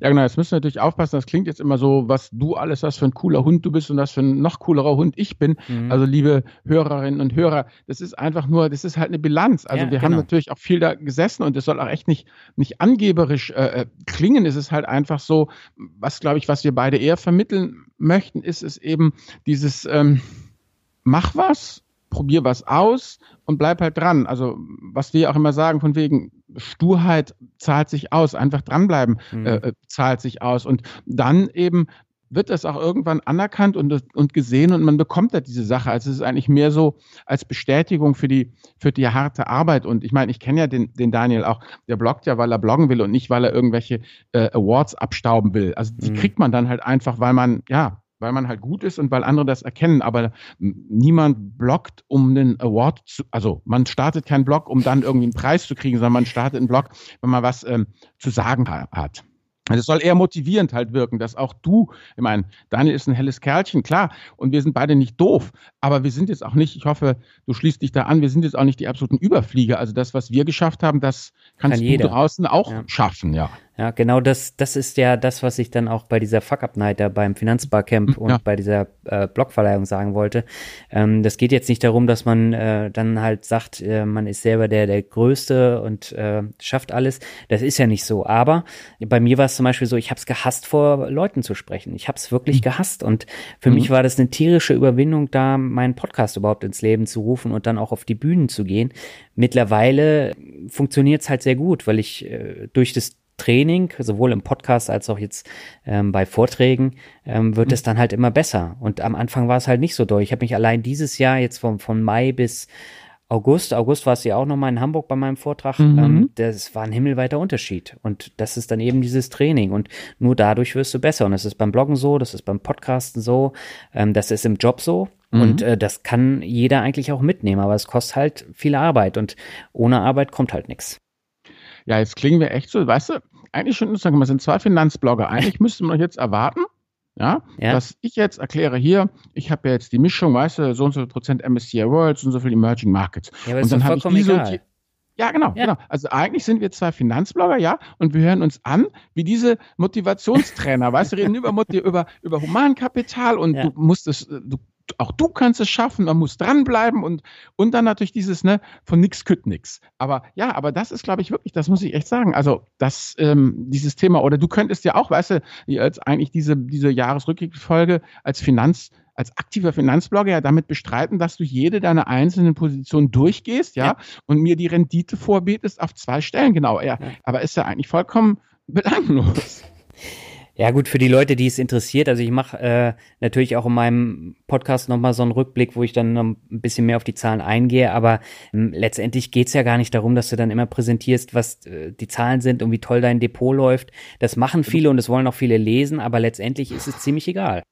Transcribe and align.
Ja, 0.00 0.08
genau, 0.08 0.22
jetzt 0.22 0.36
müssen 0.36 0.52
wir 0.52 0.56
natürlich 0.56 0.80
aufpassen, 0.80 1.16
das 1.16 1.26
klingt 1.26 1.46
jetzt 1.46 1.60
immer 1.60 1.78
so, 1.78 2.04
was 2.06 2.30
du 2.30 2.54
alles 2.54 2.82
hast 2.82 2.98
für 2.98 3.04
ein 3.06 3.14
cooler 3.14 3.44
Hund 3.44 3.64
du 3.64 3.72
bist 3.72 3.90
und 3.90 3.96
was 3.96 4.12
für 4.12 4.20
ein 4.20 4.40
noch 4.40 4.58
coolerer 4.58 4.96
Hund 4.96 5.14
ich 5.16 5.38
bin. 5.38 5.56
Mhm. 5.68 5.90
Also 5.90 6.04
liebe 6.04 6.44
Hörerinnen 6.64 7.20
und 7.20 7.34
Hörer, 7.34 7.66
das 7.86 8.00
ist 8.00 8.18
einfach 8.18 8.46
nur, 8.46 8.68
das 8.70 8.84
ist 8.84 8.96
halt 8.96 9.08
eine 9.08 9.18
Bilanz. 9.18 9.66
Also 9.66 9.84
ja, 9.84 9.90
wir 9.90 9.98
genau. 9.98 10.12
haben 10.12 10.16
natürlich 10.16 10.50
auch 10.50 10.58
viel 10.58 10.80
da 10.80 10.94
gesessen 10.94 11.42
und 11.42 11.56
es 11.56 11.64
soll 11.64 11.80
auch 11.80 11.88
echt 11.88 12.08
nicht, 12.08 12.26
nicht 12.56 12.80
angeberisch 12.80 13.50
äh, 13.50 13.82
äh, 13.82 13.86
klingen. 14.06 14.46
Es 14.46 14.56
ist 14.56 14.72
halt 14.72 14.86
einfach 14.86 15.20
so, 15.20 15.48
was 15.76 16.20
glaube 16.20 16.38
ich, 16.38 16.48
was 16.48 16.64
wir 16.64 16.74
beide 16.74 16.96
eher 16.96 17.16
vermitteln 17.16 17.86
möchten, 17.98 18.42
ist 18.42 18.62
es 18.62 18.76
eben 18.76 19.14
dieses 19.46 19.84
ähm, 19.86 20.20
mach 21.04 21.34
was, 21.34 21.82
probier 22.10 22.44
was 22.44 22.66
aus 22.66 23.18
und 23.44 23.58
bleib 23.58 23.80
halt 23.80 23.96
dran. 23.96 24.26
Also 24.26 24.58
was 24.80 25.14
wir 25.14 25.30
auch 25.30 25.36
immer 25.36 25.52
sagen, 25.52 25.80
von 25.80 25.94
wegen 25.94 26.30
Sturheit 26.56 27.34
zahlt 27.58 27.88
sich 27.88 28.12
aus, 28.12 28.34
einfach 28.34 28.60
dranbleiben 28.62 29.18
mhm. 29.32 29.46
Äh, 29.46 29.56
äh, 29.56 29.72
zahlt 29.86 30.20
sich 30.20 30.42
aus. 30.42 30.66
Und 30.66 30.82
dann 31.06 31.48
eben 31.48 31.86
wird 32.34 32.48
das 32.48 32.64
auch 32.64 32.76
irgendwann 32.76 33.20
anerkannt 33.20 33.76
und, 33.76 34.04
und 34.14 34.32
gesehen 34.32 34.72
und 34.72 34.82
man 34.82 34.96
bekommt 34.96 35.34
da 35.34 35.40
diese 35.40 35.64
Sache. 35.64 35.90
Also 35.90 36.10
es 36.10 36.16
ist 36.16 36.22
eigentlich 36.22 36.48
mehr 36.48 36.70
so 36.70 36.96
als 37.26 37.44
Bestätigung 37.44 38.14
für 38.14 38.28
die, 38.28 38.52
für 38.78 38.90
die 38.90 39.06
harte 39.08 39.48
Arbeit. 39.48 39.84
Und 39.84 40.02
ich 40.02 40.12
meine, 40.12 40.30
ich 40.30 40.40
kenne 40.40 40.60
ja 40.60 40.66
den, 40.66 40.92
den 40.94 41.12
Daniel 41.12 41.44
auch, 41.44 41.60
der 41.88 41.96
bloggt 41.96 42.24
ja, 42.24 42.38
weil 42.38 42.50
er 42.50 42.58
bloggen 42.58 42.88
will 42.88 43.02
und 43.02 43.10
nicht, 43.10 43.28
weil 43.28 43.44
er 43.44 43.52
irgendwelche 43.52 44.00
äh, 44.32 44.50
Awards 44.52 44.94
abstauben 44.94 45.52
will. 45.52 45.74
Also 45.74 45.92
die 45.94 46.10
mhm. 46.10 46.14
kriegt 46.14 46.38
man 46.38 46.52
dann 46.52 46.68
halt 46.68 46.82
einfach, 46.82 47.20
weil 47.20 47.34
man, 47.34 47.62
ja, 47.68 48.01
weil 48.22 48.32
man 48.32 48.48
halt 48.48 48.62
gut 48.62 48.84
ist 48.84 48.98
und 48.98 49.10
weil 49.10 49.24
andere 49.24 49.44
das 49.44 49.60
erkennen. 49.60 50.00
Aber 50.00 50.32
niemand 50.58 51.58
blockt, 51.58 52.04
um 52.08 52.30
einen 52.30 52.58
Award 52.60 53.02
zu, 53.04 53.24
also 53.30 53.60
man 53.66 53.84
startet 53.84 54.24
keinen 54.24 54.46
Blog, 54.46 54.68
um 54.68 54.82
dann 54.82 55.02
irgendwie 55.02 55.26
einen 55.26 55.34
Preis 55.34 55.66
zu 55.66 55.74
kriegen, 55.74 55.98
sondern 55.98 56.12
man 56.12 56.26
startet 56.26 56.58
einen 56.58 56.68
Blog, 56.68 56.90
wenn 57.20 57.30
man 57.30 57.42
was 57.42 57.64
ähm, 57.64 57.88
zu 58.18 58.30
sagen 58.30 58.70
hat. 58.70 59.24
Also 59.68 59.80
es 59.80 59.86
soll 59.86 60.02
eher 60.02 60.16
motivierend 60.16 60.72
halt 60.72 60.92
wirken, 60.92 61.20
dass 61.20 61.36
auch 61.36 61.54
du, 61.54 61.92
ich 62.16 62.22
meine, 62.22 62.44
Daniel 62.68 62.96
ist 62.96 63.06
ein 63.06 63.14
helles 63.14 63.40
Kerlchen, 63.40 63.84
klar, 63.84 64.10
und 64.36 64.52
wir 64.52 64.60
sind 64.60 64.72
beide 64.72 64.96
nicht 64.96 65.20
doof, 65.20 65.52
aber 65.80 66.02
wir 66.02 66.10
sind 66.10 66.28
jetzt 66.30 66.44
auch 66.44 66.54
nicht, 66.54 66.74
ich 66.74 66.84
hoffe, 66.84 67.16
du 67.46 67.54
schließt 67.54 67.80
dich 67.80 67.92
da 67.92 68.02
an, 68.02 68.20
wir 68.22 68.28
sind 68.28 68.44
jetzt 68.44 68.58
auch 68.58 68.64
nicht 68.64 68.80
die 68.80 68.88
absoluten 68.88 69.18
Überflieger. 69.18 69.78
Also 69.78 69.92
das, 69.92 70.14
was 70.14 70.32
wir 70.32 70.44
geschafft 70.44 70.82
haben, 70.82 71.00
das 71.00 71.32
kannst 71.58 71.80
Kann 71.80 71.86
du 71.86 71.96
draußen 71.96 72.46
auch 72.46 72.72
ja. 72.72 72.82
schaffen, 72.86 73.34
ja. 73.34 73.50
Ja, 73.78 73.90
genau 73.90 74.20
das, 74.20 74.54
das 74.56 74.76
ist 74.76 74.98
ja 74.98 75.16
das, 75.16 75.42
was 75.42 75.58
ich 75.58 75.70
dann 75.70 75.88
auch 75.88 76.02
bei 76.02 76.20
dieser 76.20 76.42
Fuck-Up-Night 76.42 77.00
da 77.00 77.08
beim 77.08 77.34
Finanzbarcamp 77.34 78.18
und 78.18 78.28
ja. 78.28 78.38
bei 78.42 78.54
dieser 78.54 78.88
äh, 79.04 79.26
Blogverleihung 79.26 79.86
sagen 79.86 80.12
wollte. 80.12 80.44
Ähm, 80.90 81.22
das 81.22 81.38
geht 81.38 81.52
jetzt 81.52 81.70
nicht 81.70 81.82
darum, 81.82 82.06
dass 82.06 82.26
man 82.26 82.52
äh, 82.52 82.90
dann 82.90 83.22
halt 83.22 83.46
sagt, 83.46 83.80
äh, 83.80 84.04
man 84.04 84.26
ist 84.26 84.42
selber 84.42 84.68
der, 84.68 84.86
der 84.86 85.02
Größte 85.02 85.80
und 85.80 86.12
äh, 86.12 86.42
schafft 86.60 86.92
alles. 86.92 87.20
Das 87.48 87.62
ist 87.62 87.78
ja 87.78 87.86
nicht 87.86 88.04
so. 88.04 88.26
Aber 88.26 88.66
bei 89.00 89.20
mir 89.20 89.38
war 89.38 89.46
es 89.46 89.56
zum 89.56 89.64
Beispiel 89.64 89.86
so, 89.86 89.96
ich 89.96 90.10
habe 90.10 90.18
es 90.18 90.26
gehasst, 90.26 90.66
vor 90.66 91.10
Leuten 91.10 91.42
zu 91.42 91.54
sprechen. 91.54 91.94
Ich 91.94 92.08
habe 92.08 92.16
es 92.16 92.30
wirklich 92.30 92.58
mhm. 92.58 92.64
gehasst. 92.64 93.02
Und 93.02 93.24
für 93.58 93.70
mhm. 93.70 93.76
mich 93.76 93.88
war 93.88 94.02
das 94.02 94.18
eine 94.18 94.28
tierische 94.28 94.74
Überwindung, 94.74 95.30
da 95.30 95.56
meinen 95.56 95.94
Podcast 95.94 96.36
überhaupt 96.36 96.64
ins 96.64 96.82
Leben 96.82 97.06
zu 97.06 97.22
rufen 97.22 97.52
und 97.52 97.66
dann 97.66 97.78
auch 97.78 97.90
auf 97.90 98.04
die 98.04 98.14
Bühnen 98.14 98.50
zu 98.50 98.64
gehen. 98.64 98.92
Mittlerweile 99.34 100.34
funktioniert 100.68 101.22
es 101.22 101.30
halt 101.30 101.42
sehr 101.42 101.56
gut, 101.56 101.86
weil 101.86 101.98
ich 101.98 102.30
äh, 102.30 102.68
durch 102.74 102.92
das 102.92 103.16
Training, 103.42 103.92
sowohl 103.98 104.32
im 104.32 104.42
Podcast 104.42 104.88
als 104.90 105.10
auch 105.10 105.18
jetzt 105.18 105.48
ähm, 105.84 106.12
bei 106.12 106.26
Vorträgen, 106.26 106.96
ähm, 107.26 107.56
wird 107.56 107.68
mhm. 107.68 107.74
es 107.74 107.82
dann 107.82 107.98
halt 107.98 108.12
immer 108.12 108.30
besser. 108.30 108.76
Und 108.80 109.00
am 109.00 109.14
Anfang 109.14 109.48
war 109.48 109.56
es 109.56 109.66
halt 109.66 109.80
nicht 109.80 109.94
so 109.94 110.04
doll. 110.04 110.22
Ich 110.22 110.30
habe 110.32 110.44
mich 110.44 110.54
allein 110.54 110.82
dieses 110.82 111.18
Jahr 111.18 111.38
jetzt 111.38 111.58
von, 111.58 111.78
von 111.78 112.02
Mai 112.02 112.32
bis 112.32 112.68
August, 113.28 113.72
August 113.72 114.04
war 114.04 114.12
es 114.12 114.24
ja 114.24 114.36
auch 114.36 114.44
nochmal 114.44 114.70
in 114.70 114.80
Hamburg 114.80 115.08
bei 115.08 115.16
meinem 115.16 115.38
Vortrag, 115.38 115.78
mhm. 115.78 115.98
ähm, 115.98 116.30
das 116.34 116.74
war 116.74 116.82
ein 116.82 116.92
himmelweiter 116.92 117.38
Unterschied. 117.38 117.96
Und 118.02 118.38
das 118.38 118.58
ist 118.58 118.70
dann 118.70 118.78
eben 118.78 119.00
dieses 119.00 119.30
Training. 119.30 119.72
Und 119.72 119.88
nur 120.18 120.36
dadurch 120.36 120.74
wirst 120.74 120.92
du 120.92 120.98
besser. 120.98 121.24
Und 121.24 121.32
das 121.32 121.46
ist 121.46 121.54
beim 121.54 121.72
Bloggen 121.72 121.96
so, 121.96 122.18
das 122.18 122.34
ist 122.34 122.42
beim 122.42 122.60
Podcasten 122.60 123.22
so, 123.22 123.54
ähm, 123.94 124.12
das 124.12 124.30
ist 124.30 124.44
im 124.44 124.56
Job 124.56 124.82
so. 124.82 125.08
Mhm. 125.30 125.40
Und 125.40 125.62
äh, 125.62 125.78
das 125.78 126.02
kann 126.02 126.42
jeder 126.42 126.82
eigentlich 126.82 127.10
auch 127.10 127.22
mitnehmen, 127.22 127.62
aber 127.62 127.74
es 127.74 127.86
kostet 127.86 128.16
halt 128.16 128.46
viel 128.52 128.74
Arbeit 128.74 129.16
und 129.16 129.34
ohne 129.72 130.00
Arbeit 130.00 130.30
kommt 130.30 130.52
halt 130.52 130.68
nichts. 130.68 131.00
Ja, 131.86 131.98
jetzt 131.98 132.16
klingen 132.16 132.38
wir 132.38 132.52
echt 132.52 132.70
so, 132.70 132.86
weißt 132.86 133.08
du, 133.08 133.14
eigentlich 133.52 133.76
schon 133.76 133.88
interessant, 133.88 134.18
wir 134.18 134.26
sind 134.26 134.42
zwei 134.42 134.58
Finanzblogger. 134.58 135.28
Eigentlich 135.30 135.60
müsste 135.60 135.84
man 135.84 136.00
jetzt 136.00 136.18
erwarten, 136.18 136.60
ja, 137.14 137.42
ja, 137.58 137.72
dass 137.72 137.96
ich 138.00 138.16
jetzt 138.16 138.38
erkläre 138.38 138.78
hier, 138.78 139.10
ich 139.34 139.50
habe 139.50 139.68
ja 139.68 139.74
jetzt 139.74 139.92
die 139.92 139.98
Mischung, 139.98 140.32
weißt 140.32 140.58
du, 140.58 140.74
so 140.74 140.84
und 140.84 140.92
so 140.92 141.00
viel 141.00 141.08
Prozent 141.08 141.46
MSCI 141.46 141.86
World, 141.86 142.18
so 142.18 142.26
und 142.26 142.32
so 142.32 142.40
viel 142.40 142.52
Emerging 142.52 142.90
Markets. 142.90 143.30
Ja, 143.46 143.52
aber 143.52 143.62
und 143.62 143.70
dann 143.70 143.84
habe 143.84 143.96
ich 143.96 144.02
die 144.02 144.22
so, 144.22 144.40
ja, 145.16 145.30
genau, 145.30 145.52
ja. 145.54 145.66
genau. 145.66 145.78
Also 145.90 146.08
eigentlich 146.10 146.44
sind 146.44 146.62
wir 146.62 146.70
zwei 146.70 146.90
Finanzblogger, 146.90 147.58
ja, 147.58 147.78
und 147.98 148.14
wir 148.14 148.22
hören 148.22 148.42
uns 148.42 148.60
an 148.64 148.86
wie 149.14 149.24
diese 149.24 149.58
Motivationstrainer, 149.76 150.90
weißt 150.92 151.12
du, 151.12 151.16
reden 151.16 151.34
über, 151.34 151.52
über, 151.70 152.06
über 152.22 152.40
Humankapital 152.40 153.38
und 153.38 153.54
ja. 153.54 153.64
du 153.64 153.72
musst 153.74 154.08
es, 154.08 154.26
du 154.26 154.56
auch 154.98 155.12
du 155.12 155.28
kannst 155.28 155.60
es 155.60 155.68
schaffen, 155.68 156.04
man 156.04 156.16
muss 156.16 156.36
dranbleiben 156.36 157.02
und, 157.04 157.22
und 157.56 157.72
dann 157.72 157.84
natürlich 157.84 158.12
dieses, 158.12 158.44
ne, 158.44 158.60
von 158.84 159.00
nix 159.00 159.24
kütt 159.24 159.46
nix. 159.46 159.80
Aber 159.98 160.22
ja, 160.34 160.54
aber 160.54 160.72
das 160.72 160.92
ist, 160.92 161.02
glaube 161.02 161.22
ich, 161.22 161.30
wirklich, 161.30 161.52
das 161.52 161.68
muss 161.68 161.82
ich 161.82 161.94
echt 161.94 162.08
sagen. 162.08 162.34
Also, 162.34 162.66
das, 162.78 163.14
ähm, 163.18 163.54
dieses 163.68 163.96
Thema, 163.96 164.22
oder 164.22 164.38
du 164.38 164.48
könntest 164.48 164.84
ja 164.84 164.94
auch, 164.94 165.10
weißt 165.10 165.30
du, 165.30 165.42
jetzt 165.66 166.06
eigentlich 166.06 166.30
diese, 166.30 166.56
diese 166.56 166.90
Jahresrückblickfolge 166.90 168.02
als 168.24 168.40
Finanz, 168.40 168.90
als 169.14 169.36
aktiver 169.36 169.72
Finanzblogger 169.72 170.30
ja 170.30 170.40
damit 170.40 170.66
bestreiten, 170.66 171.18
dass 171.18 171.36
du 171.36 171.44
jede 171.44 171.80
deiner 171.80 172.06
einzelnen 172.06 172.54
Positionen 172.54 173.10
durchgehst, 173.10 173.76
ja, 173.76 173.86
ja. 173.86 173.96
und 174.26 174.38
mir 174.38 174.56
die 174.56 174.66
Rendite 174.66 175.16
vorbetest 175.16 175.80
auf 175.80 175.94
zwei 175.94 176.20
Stellen, 176.20 176.54
genau, 176.54 176.80
ja. 176.80 176.98
ja. 177.00 177.10
Aber 177.22 177.42
ist 177.42 177.56
ja 177.56 177.64
eigentlich 177.64 177.88
vollkommen 177.88 178.38
belanglos. 178.66 179.62
Ja, 180.54 180.70
gut, 180.70 180.86
für 180.86 180.98
die 180.98 181.08
Leute, 181.08 181.34
die 181.34 181.46
es 181.46 181.58
interessiert, 181.58 182.10
also 182.10 182.22
ich 182.22 182.30
mache 182.30 182.58
äh, 182.58 182.92
natürlich 183.20 183.56
auch 183.56 183.64
in 183.64 183.72
meinem 183.72 184.36
Podcast 184.46 184.90
nochmal 184.90 185.14
so 185.14 185.22
einen 185.22 185.32
Rückblick, 185.32 185.76
wo 185.76 185.82
ich 185.82 185.94
dann 185.94 186.12
noch 186.12 186.24
ein 186.24 186.36
bisschen 186.50 186.84
mehr 186.84 186.98
auf 186.98 187.04
die 187.04 187.14
Zahlen 187.14 187.40
eingehe, 187.40 187.90
aber 187.90 188.20
ähm, 188.52 188.70
letztendlich 188.74 189.30
geht's 189.30 189.54
ja 189.54 189.62
gar 189.62 189.78
nicht 189.78 189.94
darum, 189.94 190.14
dass 190.14 190.28
du 190.28 190.36
dann 190.36 190.50
immer 190.50 190.66
präsentierst, 190.66 191.34
was 191.34 191.64
äh, 191.64 191.92
die 191.92 192.06
Zahlen 192.06 192.42
sind 192.42 192.62
und 192.62 192.70
wie 192.70 192.80
toll 192.80 193.00
dein 193.00 193.18
Depot 193.18 193.56
läuft. 193.56 193.92
Das 194.18 194.36
machen 194.36 194.62
viele 194.62 194.90
und 194.90 194.98
das 194.98 195.08
wollen 195.08 195.26
auch 195.26 195.34
viele 195.34 195.56
lesen, 195.56 196.00
aber 196.00 196.20
letztendlich 196.20 196.70
ist 196.70 196.86
es 196.86 197.00
ziemlich 197.00 197.28
egal. 197.28 197.62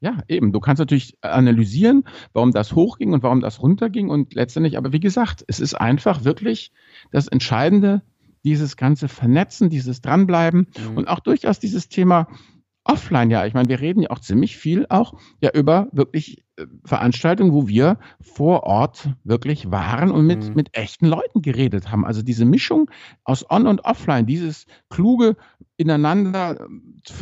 Ja, 0.00 0.18
eben. 0.28 0.52
Du 0.52 0.58
kannst 0.60 0.80
natürlich 0.80 1.18
analysieren, 1.22 2.04
warum 2.32 2.52
das 2.52 2.74
hochging 2.74 3.12
und 3.12 3.22
warum 3.22 3.40
das 3.40 3.62
runterging 3.62 4.10
und 4.10 4.34
letztendlich, 4.34 4.76
aber 4.76 4.92
wie 4.92 5.00
gesagt, 5.00 5.44
es 5.46 5.60
ist 5.60 5.74
einfach 5.74 6.24
wirklich 6.24 6.72
das 7.12 7.28
Entscheidende, 7.28 8.02
dieses 8.48 8.78
ganze 8.78 9.08
Vernetzen, 9.08 9.68
dieses 9.68 10.00
Dranbleiben 10.00 10.68
mhm. 10.90 10.96
und 10.96 11.08
auch 11.08 11.20
durchaus 11.20 11.60
dieses 11.60 11.90
Thema 11.90 12.28
offline, 12.88 13.30
ja. 13.30 13.44
Ich 13.44 13.52
meine, 13.52 13.68
wir 13.68 13.80
reden 13.80 14.00
ja 14.00 14.10
auch 14.10 14.20
ziemlich 14.20 14.56
viel 14.56 14.86
auch 14.88 15.12
ja 15.42 15.50
über 15.52 15.88
wirklich 15.92 16.44
äh, 16.56 16.64
Veranstaltungen, 16.82 17.52
wo 17.52 17.68
wir 17.68 17.98
vor 18.22 18.62
Ort 18.62 19.10
wirklich 19.22 19.70
waren 19.70 20.10
und 20.10 20.26
mit, 20.26 20.48
mhm. 20.48 20.54
mit 20.54 20.74
echten 20.74 21.04
Leuten 21.04 21.42
geredet 21.42 21.90
haben. 21.90 22.06
Also 22.06 22.22
diese 22.22 22.46
Mischung 22.46 22.90
aus 23.24 23.48
On 23.50 23.66
und 23.66 23.84
Offline, 23.84 24.24
dieses 24.24 24.64
kluge 24.88 25.36
ineinander 25.76 26.66